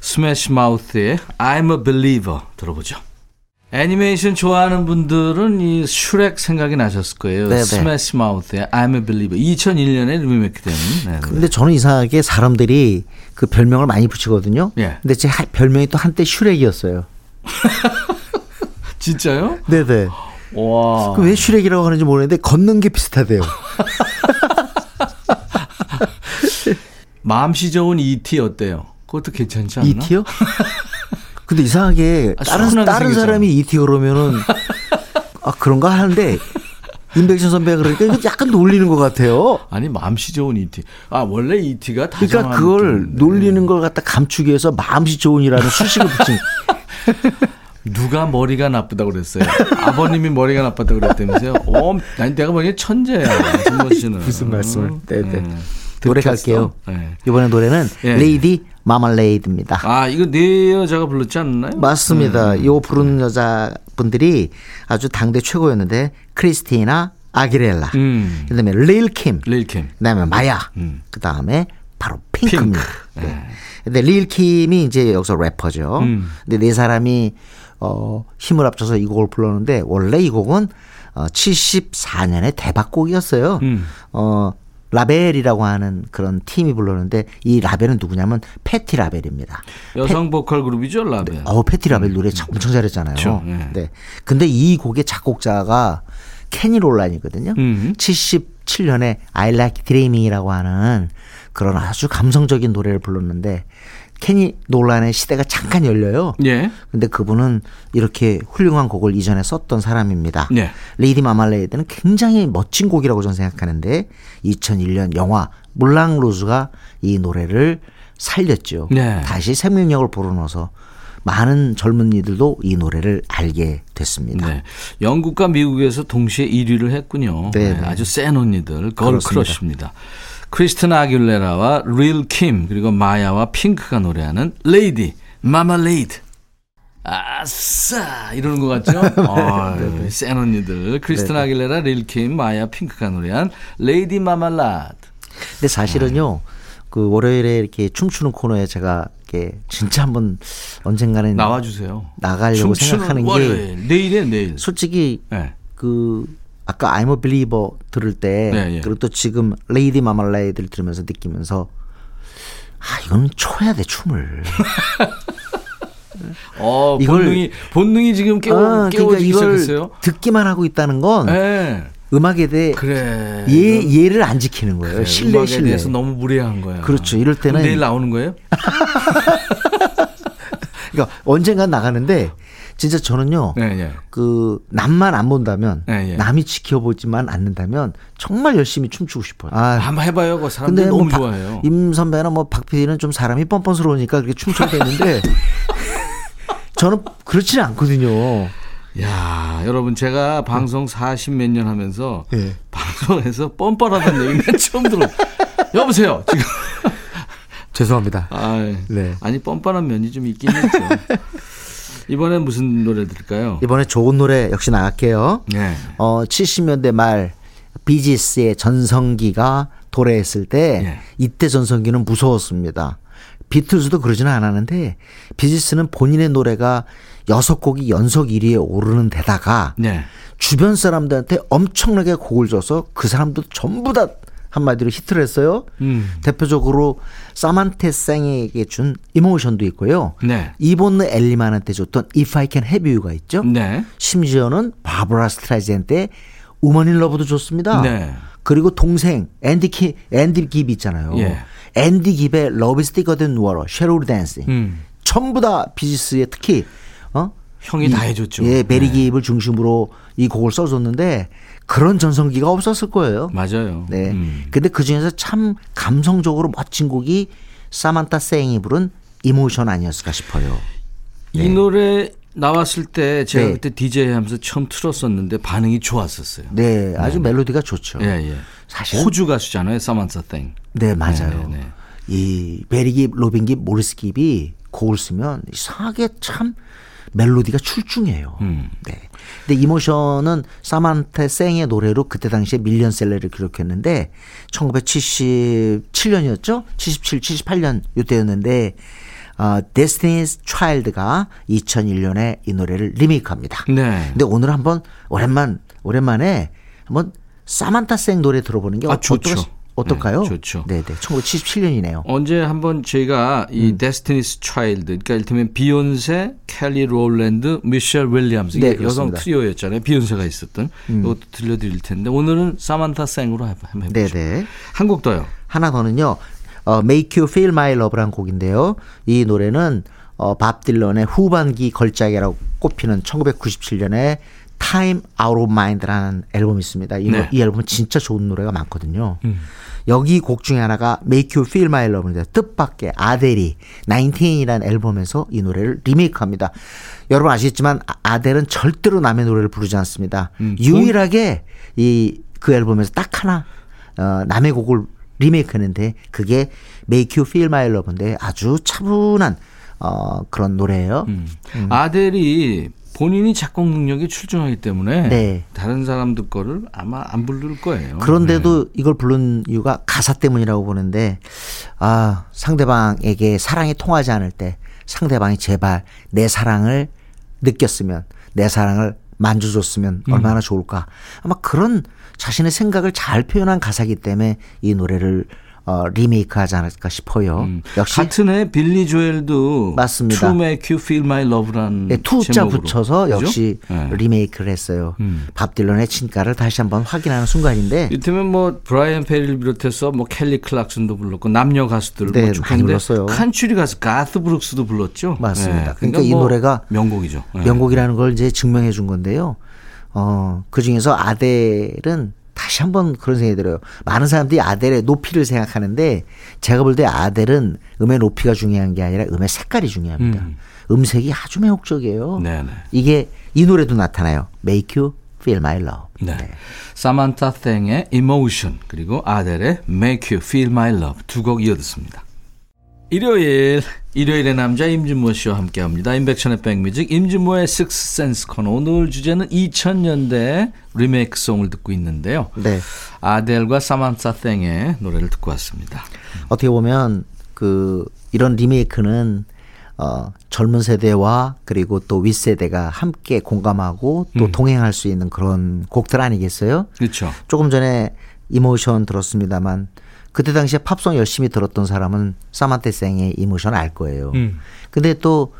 스매시 0.00 0.52
마우스의 0.52 1.18
I'm 1.38 1.76
a 1.76 1.82
Believer 1.82 2.40
들어보죠. 2.56 2.96
애니메이션 3.72 4.34
좋아하는 4.36 4.86
분들은 4.86 5.60
이 5.60 5.86
슈렉 5.86 6.38
생각이 6.38 6.76
나셨을 6.76 7.18
거예요. 7.18 7.48
네, 7.48 7.56
네. 7.56 7.64
스매시 7.64 8.16
마우스의 8.16 8.68
I'm 8.72 8.94
a 8.94 9.04
Believer 9.04 9.36
2001년에 9.38 10.20
리메이크된. 10.20 10.74
네, 11.06 11.10
네. 11.12 11.18
근데 11.20 11.48
저는 11.48 11.72
이상하게 11.72 12.22
사람들이 12.22 13.04
그 13.34 13.46
별명을 13.46 13.86
많이 13.86 14.06
붙이거든요. 14.06 14.70
예. 14.78 14.98
근데 15.02 15.14
제 15.14 15.26
하- 15.28 15.44
별명이 15.46 15.88
또 15.88 15.98
한때 15.98 16.24
슈렉이었어요. 16.24 17.04
진짜요? 19.00 19.58
네네. 19.66 20.08
와. 20.54 21.12
그 21.14 21.22
왜 21.22 21.34
슈렉이라고 21.34 21.84
하는지 21.84 22.04
모르겠는데 22.04 22.40
걷는 22.40 22.78
게 22.80 22.88
비슷하대요. 22.88 23.42
마음씨 27.22 27.72
좋은 27.72 27.98
E.T. 27.98 28.38
어때요? 28.38 28.86
그것도 29.06 29.32
괜찮지 29.32 29.80
않나? 29.80 29.88
이티요? 29.88 30.22
근데 31.46 31.62
이상하게 31.62 32.34
아, 32.38 32.44
다른 32.44 32.84
다른. 32.84 33.14
사람이 33.14 33.48
이티 33.54 33.78
그러면은 33.78 34.34
아 35.42 35.52
그런가 35.52 35.90
하는데 35.90 36.38
임백천 37.16 37.50
선배가 37.50 37.82
그러니까 37.82 38.18
약간 38.24 38.50
놀리는 38.50 38.86
것 38.88 38.96
같아요. 38.96 39.60
아니 39.70 39.88
마음씨 39.88 40.32
좋은 40.34 40.56
E.T. 40.56 40.82
아 41.08 41.20
원래 41.20 41.56
E.T.가 41.56 42.10
다 42.10 42.18
그러니까 42.18 42.56
그걸 42.56 43.06
놀리는 43.12 43.64
걸 43.64 43.80
갖다 43.80 44.02
감추기 44.02 44.48
위해서 44.48 44.72
마음씨 44.72 45.18
좋은이라는 45.18 45.70
수식을 45.70 46.08
붙인. 46.08 46.38
누가 47.84 48.26
머리가 48.26 48.68
나쁘다고 48.68 49.12
그랬어요. 49.12 49.44
아버님이 49.78 50.30
머리가 50.30 50.62
나빴다고 50.62 51.00
그랬다면서요. 51.00 51.54
어, 51.66 51.96
난 52.18 52.34
내가 52.34 52.50
보기엔 52.50 52.76
천재야. 52.76 53.24
씨는. 53.94 54.18
무슨 54.26 54.50
말씀을. 54.50 54.90
네, 55.06 55.22
네. 55.22 55.38
음, 55.38 55.62
노래. 56.02 56.20
갈게요. 56.20 56.72
네. 56.88 57.16
이번에 57.26 57.46
노래는 57.48 57.88
예. 58.04 58.16
레이디 58.16 58.64
마말레이드입니다. 58.86 59.80
아 59.82 60.06
이거 60.06 60.26
네 60.26 60.72
여자가 60.72 61.06
불렀지 61.06 61.38
않나요? 61.40 61.76
맞습니다. 61.76 62.54
음. 62.54 62.64
요 62.64 62.80
부르는 62.80 63.20
여자분들이 63.20 64.50
아주 64.86 65.08
당대 65.08 65.40
최고였는데 65.40 66.12
크리스티나 66.34 67.10
아기렐라, 67.32 67.90
음. 67.96 68.46
그다음에 68.48 68.72
릴 68.72 69.08
킴, 69.08 69.40
릴킴. 69.44 69.88
그다음에 69.98 70.24
마야, 70.24 70.58
음. 70.76 71.02
그다음에 71.10 71.66
바로 71.98 72.20
핑크입니다. 72.32 72.80
핑크. 72.80 73.26
네. 73.26 73.46
근데 73.84 74.00
릴 74.02 74.26
킴이 74.26 74.84
이제 74.84 75.12
여기서 75.12 75.34
래퍼죠. 75.36 75.98
음. 76.02 76.28
근데 76.44 76.58
네 76.58 76.72
사람이 76.72 77.34
어 77.80 78.24
힘을 78.38 78.64
합쳐서 78.66 78.96
이 78.98 79.04
곡을 79.04 79.26
불렀는데 79.30 79.82
원래 79.84 80.18
이 80.18 80.30
곡은 80.30 80.68
어 81.14 81.26
74년에 81.26 82.52
대박곡이었어요. 82.56 83.58
음. 83.62 83.84
어 84.12 84.52
라벨이라고 84.90 85.64
하는 85.64 86.04
그런 86.10 86.40
팀이 86.44 86.74
불렀는데 86.74 87.24
이 87.44 87.60
라벨은 87.60 87.98
누구냐면 88.00 88.40
패티 88.64 88.96
라벨입니다. 88.96 89.62
여성 89.96 90.30
보컬 90.30 90.62
그룹이죠 90.62 91.04
라벨. 91.04 91.42
어 91.44 91.62
패티 91.62 91.88
라벨 91.88 92.12
노래 92.12 92.30
참 92.30 92.46
엄청 92.50 92.72
잘했잖아요. 92.72 93.14
그렇죠. 93.16 93.42
예. 93.46 93.70
네. 93.72 93.90
근데 94.24 94.46
이 94.46 94.76
곡의 94.76 95.04
작곡자가 95.04 96.02
케니 96.50 96.78
롤란이거든요. 96.78 97.54
음. 97.58 97.94
77년에 97.98 99.16
I 99.32 99.50
Like 99.52 99.84
Dreaming이라고 99.84 100.52
하는 100.52 101.08
그런 101.52 101.76
아주 101.76 102.06
감성적인 102.08 102.72
노래를 102.72 102.98
불렀는데 102.98 103.64
케니 104.20 104.56
놀란의 104.68 105.12
시대가 105.12 105.44
잠깐 105.44 105.84
열려요. 105.84 106.34
예. 106.44 106.70
근데 106.90 107.06
그분은 107.06 107.60
이렇게 107.92 108.40
훌륭한 108.48 108.88
곡을 108.88 109.14
이전에 109.14 109.42
썼던 109.42 109.80
사람입니다. 109.80 110.48
네. 110.50 110.70
Lady 110.98 111.22
Marmalade는 111.22 111.84
굉장히 111.88 112.46
멋진 112.46 112.88
곡이라고 112.88 113.22
저는 113.22 113.34
생각하는데 113.34 114.08
2001년 114.44 115.14
영화 115.16 115.50
물랑 115.74 116.20
루즈가 116.20 116.70
이 117.02 117.18
노래를 117.18 117.80
살렸죠. 118.18 118.88
네. 118.90 119.20
다시 119.22 119.54
생명력을 119.54 120.10
불어넣어서 120.10 120.70
많은 121.22 121.74
젊은이들도 121.76 122.58
이 122.62 122.76
노래를 122.76 123.22
알게 123.26 123.82
됐습니다. 123.94 124.48
네. 124.48 124.62
영국과 125.00 125.48
미국에서 125.48 126.04
동시에 126.04 126.48
1위를 126.48 126.92
했군요. 126.92 127.50
네, 127.52 127.72
네, 127.74 127.80
네. 127.80 127.86
아주 127.86 128.04
센 128.04 128.36
언니들. 128.36 128.92
걸크러쉬입니다. 128.92 129.92
크리스티나 130.60 131.00
아길레라와 131.02 131.82
릴 131.84 132.24
킴 132.28 132.66
그리고 132.66 132.90
마야와 132.90 133.50
핑크가 133.50 133.98
노래하는 133.98 134.52
Lady 134.64 135.12
Marmalade. 135.42 136.20
아싸 137.04 138.32
이러는 138.32 138.58
것 138.60 138.66
같죠? 138.68 138.98
어, 139.20 139.76
센 140.08 140.36
언니들 140.38 140.98
크리스티나 141.02 141.42
아길레라, 141.42 141.80
릴킴, 141.80 142.34
마야, 142.34 142.66
핑크가 142.66 143.10
노래한 143.10 143.50
Lady 143.78 144.18
Marmalade. 144.18 144.96
근데 145.52 145.68
사실은요. 145.68 146.40
그 146.88 147.10
월요일에 147.10 147.58
이렇게 147.58 147.90
춤추는 147.90 148.32
코너에 148.32 148.64
제가 148.66 149.06
이렇게 149.30 149.58
진짜 149.68 150.02
한번 150.04 150.38
언젠가는 150.84 151.36
나와주세요. 151.36 152.06
나가려고 152.16 152.72
생각하는 152.72 153.24
게 153.24 153.28
월요일. 153.30 153.86
내일에 153.86 154.24
내일. 154.24 154.54
솔직히 154.58 155.20
네. 155.28 155.52
그 155.74 156.24
아까 156.66 156.92
I'm 156.94 157.10
a 157.10 157.16
Believer 157.20 157.70
들을 157.90 158.12
때 158.14 158.50
네, 158.52 158.76
예. 158.76 158.80
그리고 158.80 158.98
또 158.98 159.08
지금 159.08 159.54
레이디 159.68 160.00
마말라이드를 160.00 160.68
들으면서 160.68 161.02
느끼면서 161.02 161.68
아 162.78 163.00
이건 163.06 163.28
춰야 163.36 163.72
돼 163.72 163.82
춤을 163.84 164.42
어, 166.58 166.98
이걸- 167.00 167.18
본능이 167.24 167.50
본능이 167.72 168.14
지금 168.14 168.40
깨워 168.40 168.86
아, 168.86 168.88
깨워지기 168.90 169.28
이걸 169.28 169.58
시작했어요. 169.58 169.90
듣기만 170.00 170.46
하고 170.46 170.64
있다는 170.64 171.00
건 171.00 171.26
네. 171.26 171.84
음악에 172.12 172.46
대해 172.48 172.72
그래. 172.72 173.44
예, 173.48 173.82
예를 174.04 174.22
안 174.22 174.38
지키는 174.38 174.78
거예요 174.78 174.94
그래, 174.96 175.04
신뢰 175.04 175.32
음악에 175.38 175.46
신뢰 175.46 175.64
대해서 175.70 175.88
너무 175.88 176.14
무례한 176.14 176.60
거야. 176.62 176.80
그렇죠. 176.80 177.16
이럴 177.16 177.34
때는- 177.36 177.62
내일 177.62 177.78
나오는 177.80 178.10
거예요? 178.10 178.34
그러니까 180.92 181.14
언젠간 181.24 181.68
나가는데 181.70 182.30
진짜 182.76 182.98
저는요 182.98 183.54
네, 183.56 183.74
네. 183.74 183.92
그 184.10 184.58
남만 184.68 185.14
안 185.14 185.28
본다면 185.30 185.82
네, 185.86 186.10
예. 186.12 186.16
남이 186.16 186.44
지켜보지만 186.44 187.28
않는다면 187.30 187.94
정말 188.18 188.56
열심히 188.56 188.88
춤추고 188.90 189.22
싶어요. 189.24 189.50
아, 189.54 189.78
한번 189.78 190.04
해봐요. 190.04 190.38
그 190.40 190.50
사람들이 190.50 190.86
너무 190.86 191.08
박- 191.08 191.16
좋아해요. 191.18 191.62
임 191.64 191.92
선배나 191.94 192.28
뭐박 192.30 192.66
PD는 192.66 192.98
좀 192.98 193.12
사람이 193.12 193.46
뻔뻔스러우니까 193.46 194.20
그렇게 194.20 194.34
춤춰도 194.34 194.78
되는데 194.78 195.22
저는 196.76 197.02
그렇지는 197.24 197.64
않거든요. 197.66 198.48
야, 199.00 199.62
여러분 199.66 199.94
제가 199.94 200.42
방송 200.42 200.86
40몇 200.86 201.50
년 201.50 201.66
하면서 201.68 202.24
예. 202.34 202.54
방송에서 202.70 203.52
뻔뻔하다는 203.54 204.24
얘기는 204.36 204.44
처음 204.58 204.82
들어. 204.84 205.06
여보세요. 205.74 206.22
지금 206.28 206.44
죄송합니다. 207.72 208.26
아, 208.30 208.74
네. 208.88 209.14
아니 209.20 209.38
뻔뻔한 209.38 209.86
면이 209.86 210.10
좀 210.12 210.26
있긴 210.26 210.50
했죠. 210.50 210.78
이번엔 212.08 212.42
무슨 212.42 212.84
노래 212.84 213.06
들을까요? 213.06 213.58
이번에 213.62 213.84
좋은 213.84 214.18
노래 214.18 214.50
역시 214.50 214.70
나갈게요. 214.70 215.42
네. 215.52 215.74
어, 215.98 216.24
70년대 216.24 216.92
말 216.92 217.32
비지스의 217.84 218.56
전성기가 218.56 219.68
도래했을 219.90 220.46
때 220.46 220.82
예. 220.84 220.98
이때 221.18 221.48
전성기는 221.48 222.04
무서웠습니다. 222.04 222.98
비틀즈도 223.48 224.00
그러지는 224.00 224.32
않았는데 224.32 224.96
비지스는 225.36 225.88
본인의 225.90 226.30
노래가 226.30 226.84
여섯 227.28 227.60
곡이 227.60 227.88
연속 227.90 228.28
1위에 228.28 228.56
오르는 228.60 229.10
데다가 229.10 229.74
네. 229.78 230.04
주변 230.38 230.76
사람들한테 230.76 231.38
엄청나게 231.48 232.16
곡을 232.16 232.48
줘서 232.48 232.86
그 232.92 233.08
사람도 233.08 233.44
전부 233.52 233.92
다 233.92 234.08
한마디로 234.50 234.90
히트를 234.90 235.22
했어요. 235.22 235.64
음. 235.80 236.10
대표적으로 236.22 236.98
사만타 237.36 237.92
생에게 237.92 238.64
준 238.64 238.96
Emotion도 239.12 239.66
있고요. 239.66 240.14
네. 240.22 240.52
이본느 240.58 241.02
엘리만한테 241.02 241.74
줬던 241.74 242.08
If 242.16 242.36
I 242.36 242.48
Can 242.50 242.66
Have 242.66 242.90
You가 242.90 243.12
있죠. 243.12 243.44
네. 243.44 243.84
심지어는 243.98 244.72
바브라 244.82 245.28
스트라이샌드의 245.28 246.08
Woman 246.62 246.88
in 246.88 246.98
Love도 246.98 247.24
좋습니다. 247.24 247.82
네. 247.82 248.14
그리고 248.42 248.70
동생 248.70 249.28
앤디 249.42 249.68
키 249.68 249.96
앤디 250.10 250.48
깁 250.48 250.70
있잖아요. 250.70 251.12
예. 251.18 251.36
앤디 251.74 252.14
깁의 252.14 252.56
Love 252.56 252.82
Is 252.82 252.90
Thicker 252.90 253.16
Than 253.16 253.36
Water, 253.36 253.66
Shadow 253.68 254.06
Dancing 254.06 254.44
음. 254.48 254.80
전부 255.04 255.42
다 255.42 255.66
비지스의 255.74 256.28
특히 256.30 256.64
어 257.12 257.32
형이 257.60 257.90
다 257.90 258.00
해줬죠. 258.00 258.44
예, 258.46 258.62
베리 258.62 258.86
네. 258.86 258.92
깁을 258.92 259.20
중심으로 259.20 259.90
이 260.16 260.26
곡을 260.26 260.52
써줬는데 260.52 261.28
그런 261.66 261.98
전성기가 261.98 262.48
없었을 262.48 262.90
거예요. 262.90 263.28
맞아요. 263.32 263.86
네. 263.90 264.10
음. 264.10 264.46
근데 264.50 264.68
그 264.68 264.84
중에서 264.84 265.10
참 265.10 265.56
감성적으로 265.74 266.50
멋진 266.56 266.88
곡이 266.88 267.28
사만타 267.70 268.20
생이 268.20 268.60
부른 268.60 268.90
Emotion 269.24 269.68
아니었을까 269.68 270.12
싶어요. 270.12 270.56
이 271.32 271.48
노래 271.48 272.10
나왔을 272.34 272.84
때 272.84 273.24
제가 273.24 273.46
네. 273.46 273.52
그때 273.54 273.70
DJ 273.70 274.08
하면서 274.08 274.36
처음 274.36 274.66
틀었었는데 274.68 275.38
반응이 275.38 275.80
좋았었어요. 275.80 276.46
네, 276.52 276.94
아주 276.96 277.18
멜로디가 277.18 277.62
좋죠. 277.62 277.98
예, 278.02 278.30
예. 278.30 278.36
사실 278.68 279.00
호주 279.00 279.26
가수잖아요. 279.26 279.78
사만사 279.78 280.22
생. 280.22 280.54
네, 280.72 280.94
맞아요. 280.94 281.48
네, 281.48 281.56
네, 281.56 281.56
네. 281.56 281.66
이 282.08 282.64
베리 282.68 282.92
깁, 282.92 283.10
로빈 283.14 283.46
깁, 283.46 283.58
모리스 283.58 283.96
깁이 283.96 284.52
곡을 284.70 284.98
쓰면 284.98 285.42
이상하게 285.52 286.10
참 286.20 286.54
멜로디가 287.12 287.58
출중해요. 287.58 288.38
음. 288.40 288.68
네. 288.84 289.00
근데 289.46 289.60
Emotion은 289.60 290.44
사만타 290.62 291.28
생의 291.28 291.66
노래로 291.66 292.04
그때 292.04 292.28
당시에 292.28 292.58
밀리언셀러를 292.58 293.30
기록했는데 293.30 294.10
1977년이었죠? 294.52 296.64
77, 296.76 297.20
78년 297.20 297.82
요때였는데 297.96 298.74
어, 299.38 299.60
데스티니스 299.74 300.38
차일드가 300.44 301.28
2001년에 301.50 302.38
이 302.46 302.52
노래를 302.54 302.92
리메이크합니다. 302.96 303.64
네. 303.68 304.06
근데 304.10 304.24
오늘 304.24 304.50
한번 304.50 304.82
오랜만 305.08 305.60
오랜만에 305.82 306.50
한번 306.84 307.12
사만타 307.44 307.96
생 307.96 308.22
노래 308.22 308.40
들어보는 308.40 308.80
게 308.80 308.88
아, 308.88 308.92
어- 308.92 309.00
좋죠. 309.00 309.34
어떨까- 309.76 310.08
어떨까요? 310.08 310.22
네, 310.22 310.28
좋죠. 310.28 310.64
네, 310.66 310.82
네. 310.82 310.94
1977년이네요. 310.94 312.02
언제 312.06 312.40
한번 312.40 312.82
저희가 312.82 313.46
이 313.50 313.70
음. 313.72 313.78
데스티니스 313.78 314.40
차일드, 314.40 314.84
그러니까 314.86 315.14
이를테면 315.14 315.52
비욘세, 315.52 316.34
켈리 316.46 316.86
롤랜드, 316.86 317.60
미셸 317.62 318.08
윌리엄스 318.12 318.56
이게 318.58 318.76
네, 318.76 318.82
여성. 318.82 319.08
음. 319.08 319.14
트리오였잖아요. 319.14 319.80
비욘세가 319.80 320.24
있었던 320.24 320.70
이것도 320.88 321.20
들려드릴 321.30 321.80
텐데 321.80 322.08
오늘은 322.10 322.56
사만타 322.58 323.06
생으로 323.06 323.44
한번 323.44 323.82
해보죠. 323.82 323.92
네, 323.92 324.06
네. 324.08 324.46
한 324.72 324.88
곡 324.88 325.02
더요. 325.02 325.26
하나 325.46 325.70
더는요. 325.70 326.16
어, 326.64 326.78
Make 326.80 327.20
You 327.20 327.30
Feel 327.30 327.50
My 327.50 327.72
Love라는 327.72 328.10
곡인데요. 328.10 328.76
이 329.06 329.24
노래는 329.24 329.84
어, 330.16 330.34
밥 330.34 330.64
딜런의 330.64 331.04
후반기 331.04 331.70
걸작이라고 331.70 332.36
꼽히는 332.60 333.02
1997년에 333.02 334.16
Time 334.58 335.02
Out 335.22 335.38
of 335.42 335.52
Mind라는 335.52 336.22
앨범이 336.32 336.60
있습니다. 336.60 336.96
이, 336.98 337.10
노- 337.10 337.18
네. 337.18 337.28
이 337.30 337.42
앨범은 337.42 337.66
진짜 337.66 337.98
좋은 337.98 338.26
노래가 338.28 338.50
많거든요. 338.52 339.18
음. 339.26 339.38
여기 339.88 340.20
곡 340.20 340.42
중에 340.42 340.58
하나가 340.58 340.98
Make 341.06 341.30
You 341.40 341.46
Feel 341.48 341.66
My 341.66 341.86
Love인데 341.86 342.24
뜻밖의 342.32 342.92
아델이 342.96 343.56
19이라는 343.88 344.64
앨범에서 344.64 345.26
이 345.30 345.42
노래를 345.42 345.80
리메이크합니다. 345.84 346.50
여러분 347.10 347.30
아시겠지만 347.32 347.80
아- 347.86 347.94
아델은 348.02 348.46
절대로 348.48 349.00
남의 349.00 349.24
노래를 349.26 349.48
부르지 349.48 349.76
않습니다. 349.76 350.30
음, 350.40 350.56
유일하게 350.58 351.44
이 351.76 352.20
그 352.38 352.52
앨범에서 352.52 352.90
딱 352.94 353.08
하나 353.24 353.44
어, 353.98 354.24
남의 354.28 354.52
곡을 354.52 354.82
리메이크했는데 355.18 355.94
그게 356.10 356.50
Make 356.88 357.18
You 357.18 357.26
Feel 357.28 357.46
My 357.46 357.66
Love인데 357.70 358.16
아주 358.20 358.58
차분한 358.62 359.36
어, 359.80 360.22
그런 360.30 360.56
노래예요. 360.56 361.06
음. 361.08 361.26
아델이 361.70 362.68
본인이 362.96 363.34
작곡 363.34 363.68
능력이 363.68 364.08
출중하기 364.08 364.56
때문에 364.56 365.08
네. 365.10 365.44
다른 365.52 365.84
사람들 365.84 366.30
거를 366.30 366.62
아마 366.72 367.04
안 367.06 367.26
부를 367.26 367.60
거예요. 367.60 367.98
그런데도 367.98 368.70
이걸 368.72 368.94
부른 368.94 369.44
이유가 369.46 369.82
가사 369.84 370.14
때문이라고 370.14 370.64
보는데 370.64 371.18
아 371.78 372.24
상대방에게 372.32 373.36
사랑이 373.36 373.74
통하지 373.74 374.12
않을 374.12 374.30
때 374.30 374.56
상대방이 374.86 375.36
제발 375.36 375.84
내 376.10 376.26
사랑을 376.26 376.88
느꼈으면 377.42 378.04
내 378.32 378.48
사랑을 378.48 378.96
만져줬으면 379.18 380.04
얼마나 380.10 380.40
좋을까 380.40 380.86
아마 381.20 381.34
그런 381.42 381.82
자신의 382.16 382.50
생각을 382.50 382.92
잘 382.92 383.24
표현한 383.24 383.60
가사이기 383.60 383.96
때문에 383.96 384.38
이 384.62 384.74
노래를 384.74 385.26
어, 385.66 385.88
리메이크하지 385.88 386.54
않을까 386.54 386.88
싶어요. 386.88 387.40
음. 387.40 387.62
역시 387.76 387.96
같은 387.96 388.28
해 388.28 388.50
빌리 388.52 388.86
조엘도 388.86 389.74
맞습니다. 389.74 390.20
To 390.20 390.30
Make 390.30 390.72
You 390.74 390.80
Feel 390.80 391.04
My 391.04 391.24
Love라는 391.24 391.88
네, 391.88 391.96
투자 392.04 392.32
제목으로. 392.32 392.62
붙여서 392.62 393.06
그죠? 393.06 393.16
역시 393.16 393.58
네. 393.68 393.90
리메이크를 393.92 394.50
했어요. 394.50 394.94
음. 395.00 395.26
밥 395.34 395.56
딜런의 395.56 395.88
친가를 395.88 396.36
다시 396.36 396.60
한번 396.60 396.82
확인하는 396.82 397.26
순간인데 397.26 397.88
이때면 397.90 398.26
뭐 398.30 398.60
브라이언 398.62 399.04
페리를 399.04 399.40
비롯해서 399.40 399.90
뭐 399.90 400.06
켈리 400.08 400.40
클락슨도 400.40 400.96
불렀고 400.96 401.28
남녀 401.28 401.66
가수들 401.66 402.12
네, 402.12 402.26
뭐쭉 402.26 402.44
많이 402.48 402.62
불렀어요. 402.62 403.06
칸츄리 403.06 403.56
가수 403.56 403.80
가스 403.80 404.20
브룩스도 404.20 404.66
불렀죠. 404.66 405.16
맞습니다. 405.18 405.64
네, 405.64 405.74
그러니까 405.78 406.00
이뭐 406.00 406.20
노래가 406.22 406.60
명곡이죠. 406.68 407.24
네. 407.34 407.42
명곡이라는 407.42 407.96
걸 407.96 408.12
이제 408.12 408.30
증명해 408.30 408.70
준 408.70 408.86
건데요. 408.86 409.34
어, 409.94 410.44
그 410.50 410.62
중에서 410.62 410.94
아델은 410.94 412.12
다시 412.36 412.62
한번 412.62 412.94
그런 412.96 413.18
생각이 413.18 413.36
들어요. 413.36 413.58
많은 413.86 414.06
사람들이 414.06 414.40
아델의 414.40 414.82
높이를 414.82 415.24
생각하는데 415.24 416.04
제가 416.42 416.62
볼 416.62 416.76
때 416.76 416.84
아델은 416.84 417.56
음의 417.80 417.98
높이가 417.98 418.34
중요한 418.34 418.74
게 418.74 418.82
아니라 418.82 419.04
음의 419.10 419.28
색깔이 419.28 419.66
중요합니다. 419.68 420.20
음. 420.22 420.36
음. 420.70 420.84
색이 420.84 421.12
아주 421.12 421.40
매혹적이에요. 421.40 422.20
네네. 422.20 422.48
이게 422.72 423.08
이 423.34 423.46
노래도 423.46 423.74
나타나요. 423.74 424.28
Make 424.46 424.80
you 424.80 424.92
Feel 425.20 425.38
My 425.38 425.56
Love. 425.56 425.86
네. 426.00 426.16
사만타 426.74 427.32
땡의 427.32 427.86
Emotion 427.90 428.58
그리고 428.68 429.02
아델의 429.06 429.60
Make 429.68 430.14
You 430.16 430.24
Feel 430.24 430.50
My 430.50 430.70
Love 430.74 431.00
두 431.06 431.22
곡 431.22 431.42
이어 431.42 431.56
듣습니다. 431.56 432.04
일요일 432.88 433.62
일요일의 433.94 434.34
남자 434.34 434.66
임진모 434.66 435.12
씨와 435.12 435.36
함께합니다. 435.38 435.94
인백션의 435.94 436.38
백뮤직 436.42 436.92
임진모의 436.92 437.44
Six 437.44 437.94
Sense 437.94 438.26
코너 438.28 438.50
오늘 438.50 438.90
주제는 438.90 439.28
2000년대 439.28 440.52
리메이크송을 440.74 441.50
듣고 441.50 441.72
있는데요. 441.72 442.30
네. 442.36 442.60
아델과 443.00 443.58
사만타 443.58 444.12
땡의 444.14 444.76
노래를 444.78 445.10
듣고 445.10 445.32
왔습니다. 445.32 445.82
어떻게 446.28 446.48
보면 446.48 447.04
그 447.34 447.84
이런 448.12 448.36
리메이크는 448.36 449.24
어, 449.78 450.12
젊은 450.30 450.62
세대와 450.62 451.36
그리고 451.44 451.80
또 451.80 451.98
윗세대가 451.98 452.68
함께 452.68 453.18
공감하고 453.20 454.06
또 454.16 454.30
동행할 454.30 454.72
수 454.72 454.88
있는 454.88 455.10
그런 455.10 455.66
곡들 455.68 456.00
아니겠어요? 456.00 456.66
그렇죠. 456.78 457.10
조금 457.28 457.50
전에 457.50 457.94
Emotion 458.30 458.86
들었습니다만 458.86 459.68
그때 460.16 460.32
당시에 460.32 460.60
팝송 460.60 460.96
열심히 460.96 461.28
들었던 461.28 461.66
사람은 461.66 462.14
사만타 462.32 462.70
생의 462.70 463.12
Emotion 463.18 463.52
알 463.52 463.74
거예요. 463.74 464.12
음. 464.14 464.38
근데 464.70 464.94
또 464.94 465.34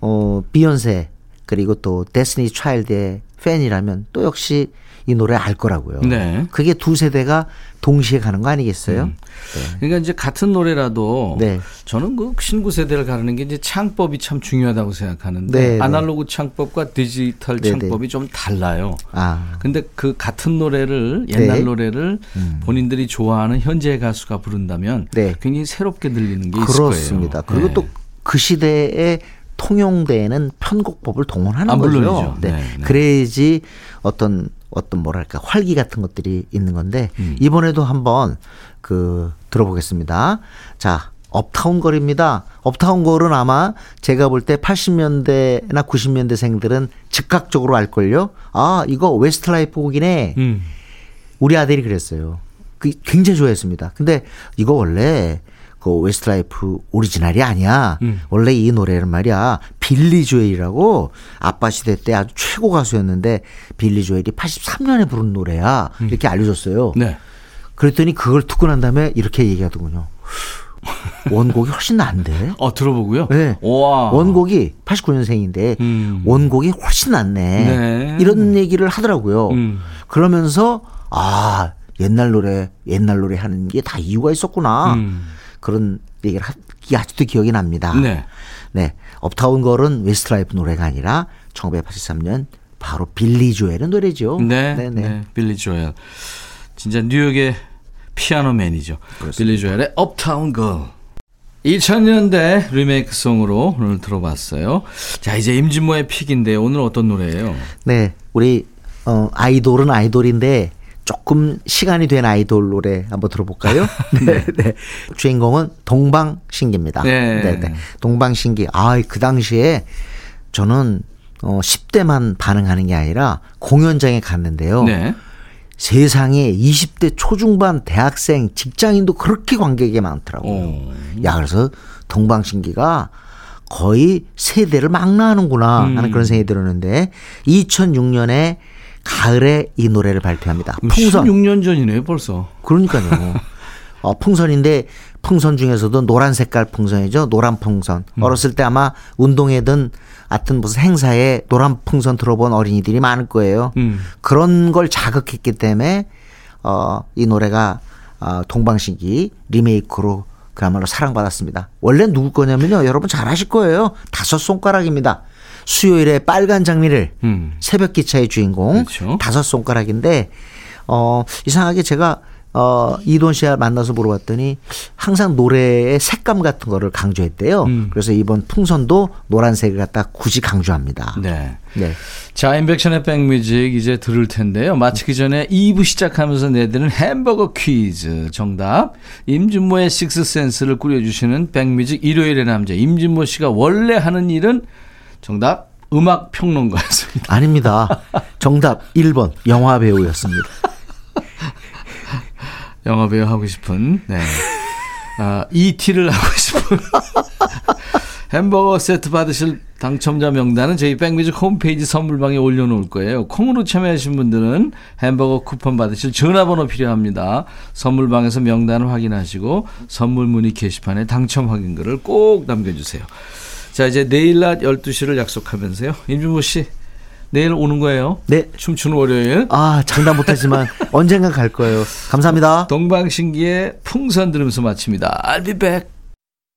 어, 0.00 0.42
비욘세 0.50 1.10
그리고 1.46 1.76
또 1.76 2.04
데스티니스 2.04 2.50
차일드의 2.50 3.20
팬이라면 3.40 4.06
또 4.12 4.24
역시 4.24 4.72
이 5.06 5.14
노래 5.14 5.36
알 5.36 5.54
거라고요. 5.54 6.00
네. 6.00 6.46
그게 6.50 6.74
두 6.74 6.96
세대가 6.96 7.46
동시에 7.80 8.18
가는 8.18 8.42
거 8.42 8.48
아니겠어요? 8.48 9.10
그러니까 9.78 9.98
이제 9.98 10.12
같은 10.12 10.52
노래라도 10.52 11.36
네. 11.38 11.60
저는 11.84 12.16
그 12.16 12.32
신구 12.40 12.72
세대를 12.72 13.06
가르는 13.06 13.36
게 13.36 13.44
이제 13.44 13.58
창법이 13.58 14.18
참 14.18 14.40
중요하다고 14.40 14.90
생각하는데 14.92 15.58
네, 15.58 15.68
네. 15.76 15.80
아날로그 15.80 16.26
창법과 16.26 16.88
디지털 16.90 17.60
네, 17.60 17.70
네. 17.70 17.78
창법이 17.78 18.08
좀 18.08 18.28
달라요. 18.32 18.96
아, 19.12 19.56
근데 19.60 19.82
그 19.94 20.16
같은 20.16 20.58
노래를 20.58 21.26
옛날 21.28 21.58
네. 21.58 21.60
음. 21.60 21.64
노래를 21.64 22.18
본인들이 22.64 23.06
좋아하는 23.06 23.60
현재 23.60 23.98
가수가 24.00 24.38
부른다면 24.38 25.06
네. 25.12 25.34
굉장히 25.40 25.66
새롭게 25.66 26.12
들리는 26.12 26.50
게 26.50 26.60
있을 26.60 26.66
그렇습니다. 26.74 27.42
거예요. 27.42 27.62
그리고 27.62 27.80
네. 27.80 27.88
또 28.24 28.31
그 28.31 28.38
시대에 28.38 29.20
통용되는 29.56 30.50
편곡법을 30.60 31.24
동원하는 31.24 31.70
아, 31.70 31.76
거죠. 31.76 32.36
네. 32.40 32.50
네, 32.50 32.56
네. 32.78 32.82
그래야지 32.84 33.62
어떤 34.02 34.48
어떤 34.70 35.02
뭐랄까 35.02 35.40
활기 35.42 35.74
같은 35.74 36.02
것들이 36.02 36.44
있는 36.50 36.74
건데 36.74 37.10
음. 37.18 37.36
이번에도 37.40 37.84
한번 37.84 38.36
그 38.80 39.32
들어보겠습니다. 39.50 40.40
자. 40.78 41.10
Uptown 41.28 41.80
Girl입니다. 41.80 42.44
Uptown 42.62 43.04
Girl은 43.04 43.32
아마 43.34 43.74
제가 44.00 44.28
볼 44.30 44.40
때 44.40 44.56
80년대나 44.56 45.86
90년대 45.86 46.34
생들은 46.34 46.88
즉각적으로 47.10 47.76
알걸요. 47.76 48.30
아, 48.52 48.84
이거 48.88 49.12
웨스트라이프 49.12 49.78
곡이네. 49.78 50.34
음. 50.38 50.62
우리 51.38 51.56
아들이 51.58 51.82
그랬어요. 51.82 52.38
그 52.78 52.90
굉장히 53.04 53.36
좋아했습니다. 53.38 53.92
근데 53.94 54.24
이거 54.56 54.72
원래 54.72 55.40
그 55.86 55.96
웨스트라이프 56.00 56.78
오리지널이 56.90 57.40
아니야. 57.44 57.98
음. 58.02 58.20
원래 58.28 58.52
이 58.52 58.72
노래는 58.72 59.06
말이야. 59.06 59.60
빌리 59.78 60.24
조엘이라고 60.24 61.12
아빠 61.38 61.70
시대 61.70 61.94
때 61.94 62.12
아주 62.12 62.34
최고 62.34 62.70
가수였는데 62.70 63.42
빌리 63.76 64.02
조엘이 64.02 64.24
83년에 64.32 65.08
부른 65.08 65.32
노래야. 65.32 65.90
이렇게 66.00 66.26
알려줬어요. 66.26 66.92
네. 66.96 67.16
그랬더니 67.76 68.14
그걸 68.14 68.42
듣고 68.42 68.66
난 68.66 68.80
다음에 68.80 69.12
이렇게 69.14 69.46
얘기하더군요. 69.46 70.08
원곡이 71.30 71.70
훨씬 71.70 71.98
낫네. 71.98 72.52
어 72.58 72.72
들어보고요. 72.74 73.28
네. 73.28 73.56
와. 73.60 74.10
원곡이 74.10 74.74
89년생인데 74.84 75.78
음. 75.80 76.22
원곡이 76.24 76.70
훨씬 76.70 77.12
낫네. 77.12 77.40
네. 77.64 78.16
이런 78.20 78.56
얘기를 78.56 78.88
하더라고요. 78.88 79.50
음. 79.50 79.78
그러면서 80.08 80.82
아 81.10 81.72
옛날 82.00 82.32
노래 82.32 82.70
옛날 82.88 83.18
노래 83.20 83.36
하는 83.36 83.68
게 83.68 83.80
다 83.82 83.98
이유가 83.98 84.32
있었구나. 84.32 84.94
음. 84.94 85.22
그런 85.60 85.98
얘기를 86.24 86.44
하, 86.46 86.52
기- 86.80 86.96
아직도 86.96 87.24
기억이 87.24 87.52
납니다. 87.52 87.94
네. 87.94 88.24
네. 88.72 88.94
Uptown 89.20 89.62
Girl은 89.62 90.04
웨스트라이프 90.04 90.54
노래가 90.56 90.84
아니라 90.84 91.26
1983년 91.54 92.46
바로 92.78 93.06
빌리 93.06 93.52
조엘의 93.54 93.88
노래죠. 93.88 94.38
네, 94.40 94.74
네, 94.74 94.90
네, 94.90 95.00
네. 95.08 95.22
빌리 95.34 95.56
조엘. 95.56 95.94
진짜 96.76 97.00
뉴욕의 97.00 97.54
Piano 98.14 98.46
Man이죠. 98.46 98.98
빌리 99.36 99.58
조엘의 99.58 99.92
Uptown 99.96 100.52
Girl. 100.52 100.84
2000년대 101.64 102.70
리메이크 102.72 103.12
송으로 103.12 103.76
오늘 103.78 103.98
들어봤어요. 104.00 104.82
자, 105.20 105.36
이제 105.36 105.54
임진모의 105.56 106.06
픽인데 106.06 106.54
오늘 106.56 106.80
어떤 106.80 107.08
노래예요? 107.08 107.56
네, 107.84 108.14
우리 108.32 108.66
어, 109.04 109.28
아이돌은 109.32 109.90
아이돌인데 109.90 110.70
조금 111.06 111.60
시간이 111.66 112.08
된 112.08 112.24
아이돌 112.24 112.68
노래 112.68 113.06
한번 113.08 113.30
들어볼까요? 113.30 113.86
네, 114.26 114.44
네. 114.44 114.74
주인공은 115.16 115.70
동방신기입니다. 115.84 117.04
네. 117.04 117.58
네. 117.58 117.74
동방신기. 118.00 118.66
아, 118.72 119.00
그 119.08 119.20
당시에 119.20 119.86
저는 120.52 121.02
어, 121.42 121.60
10대만 121.60 122.36
반응하는 122.36 122.88
게 122.88 122.94
아니라 122.94 123.40
공연장에 123.60 124.20
갔는데요. 124.20 124.82
네. 124.82 125.14
세상에 125.76 126.52
20대 126.52 127.12
초중반 127.16 127.84
대학생 127.84 128.50
직장인도 128.54 129.12
그렇게 129.12 129.56
관객이 129.56 130.00
많더라고요. 130.00 130.52
오. 130.52 130.92
야, 131.22 131.34
그래서 131.36 131.70
동방신기가 132.08 133.10
거의 133.68 134.24
세대를 134.36 134.88
망라하는구나 134.88 135.82
하는 135.82 136.10
그런 136.10 136.24
생각이 136.24 136.46
들었는데 136.46 137.10
2006년에 137.46 138.56
가을에 139.06 139.72
이 139.76 139.88
노래를 139.88 140.20
발표합니다. 140.20 140.76
풍선. 140.88 141.24
16년 141.24 141.64
전이네요, 141.64 142.04
벌써. 142.04 142.48
그러니까요. 142.62 143.04
어, 144.02 144.18
풍선인데 144.18 144.86
풍선 145.22 145.56
중에서도 145.56 146.06
노란 146.06 146.34
색깔 146.34 146.64
풍선이죠. 146.66 147.28
노란 147.28 147.58
풍선. 147.58 148.04
어렸을 148.20 148.54
때 148.54 148.62
아마 148.62 148.92
운동회든 149.16 149.90
하여튼 150.28 150.60
무슨 150.60 150.82
행사에 150.82 151.42
노란 151.48 151.78
풍선 151.84 152.16
들어본 152.16 152.52
어린이들이 152.52 153.00
많을 153.00 153.26
거예요. 153.26 153.72
음. 153.76 154.00
그런 154.20 154.72
걸 154.72 154.88
자극했기 154.88 155.52
때문에 155.52 156.06
어, 156.62 157.00
이 157.14 157.26
노래가 157.26 157.80
어, 158.20 158.42
동방신기 158.46 159.30
리메이크로 159.48 160.24
그야말로 160.54 160.86
사랑받았습니다. 160.86 161.68
원래 161.80 162.06
누구 162.06 162.32
거냐면요. 162.32 162.86
여러분 162.86 163.08
잘 163.08 163.28
아실 163.28 163.48
거예요. 163.48 163.92
다섯 164.10 164.38
손가락입니다. 164.38 165.22
수요일에 165.66 166.20
빨간 166.20 166.64
장미를 166.64 167.10
음. 167.24 167.52
새벽 167.60 167.92
기차의 167.92 168.28
주인공 168.28 168.84
그렇죠. 168.84 169.18
다섯 169.20 169.42
손가락인데 169.42 170.30
어 170.86 171.24
이상하게 171.44 171.82
제가 171.82 172.20
어 172.54 172.96
이돈 173.04 173.34
씨와 173.34 173.56
만나서 173.58 173.92
물어봤더니 173.92 174.56
항상 174.94 175.36
노래의 175.36 176.00
색감 176.00 176.40
같은 176.40 176.70
거를 176.70 176.90
강조했대요. 176.90 177.64
음. 177.64 177.88
그래서 177.90 178.12
이번 178.12 178.46
풍선도 178.48 179.10
노란색을 179.26 179.76
갖다 179.76 180.04
굳이 180.04 180.40
강조합니다. 180.40 181.16
네. 181.20 181.58
네. 181.74 181.92
자, 182.32 182.56
인백션의 182.56 183.02
백뮤직 183.02 183.74
이제 183.74 183.98
들을 183.98 184.26
텐데요. 184.26 184.74
마치기 184.74 185.14
전에 185.14 185.46
2부 185.48 185.84
시작하면서 185.84 186.48
내드리는 186.48 186.90
햄버거 186.90 187.52
퀴즈 187.52 188.30
정답. 188.30 188.94
임진모의 189.26 189.90
식스센스를 189.90 190.76
꾸려주시는 190.76 191.50
백뮤직 191.52 192.02
일요일의 192.02 192.46
남자 192.46 192.72
임진모 192.72 193.26
씨가 193.26 193.50
원래 193.50 193.96
하는 193.96 194.30
일은 194.30 194.62
정답 195.20 195.70
음악 195.92 196.32
평론가였습니다. 196.32 197.32
아닙니다. 197.34 198.00
정답 198.38 198.92
1번 198.94 199.32
영화 199.46 199.78
배우였습니다. 199.78 200.48
영화 202.86 203.08
배우 203.08 203.26
하고 203.26 203.46
싶은 203.46 204.02
네. 204.06 204.20
아, 205.18 205.44
ET를 205.50 206.10
하고 206.10 206.36
싶은 206.36 206.78
햄버거 208.32 208.78
세트 208.78 209.10
받으실 209.10 209.60
당첨자 209.78 210.30
명단은 210.30 210.76
저희 210.76 210.96
백뮤직 210.96 211.40
홈페이지 211.40 211.84
선물방에 211.86 212.36
올려놓을 212.36 212.88
거예요. 212.90 213.26
콩으로 213.28 213.64
참여하신 213.64 214.16
분들은 214.16 214.72
햄버거 215.00 215.40
쿠폰 215.40 215.76
받으실 215.76 216.12
전화번호 216.12 216.66
필요합니다. 216.66 217.44
선물방에서 217.72 218.40
명단을 218.40 218.90
확인하시고 218.90 219.66
선물 219.88 220.26
문의 220.26 220.52
게시판에 220.52 221.06
당첨 221.06 221.48
확인글을 221.50 221.98
꼭 222.02 222.44
남겨주세요. 222.46 223.04
자 223.76 223.84
이제 223.84 224.08
내일 224.08 224.40
낮 224.40 224.60
12시를 224.60 225.18
약속하면서요. 225.18 225.94
임준모 226.08 226.40
씨 226.40 226.64
내일 227.28 227.52
오는 227.52 227.78
거예요. 227.78 228.22
네. 228.26 228.48
춤추는 228.56 228.96
월요일. 228.96 229.48
아 229.50 229.82
장담 229.84 230.16
못하지만 230.16 230.66
언젠가 230.92 231.28
갈 231.28 231.50
거예요. 231.50 231.84
감사합니다. 232.08 232.68
동방신기의 232.68 233.80
풍선 233.84 234.32
들으면서 234.32 234.62
마칩니다. 234.62 235.22
I'll 235.26 235.44
be 235.44 235.52
back. 235.52 235.88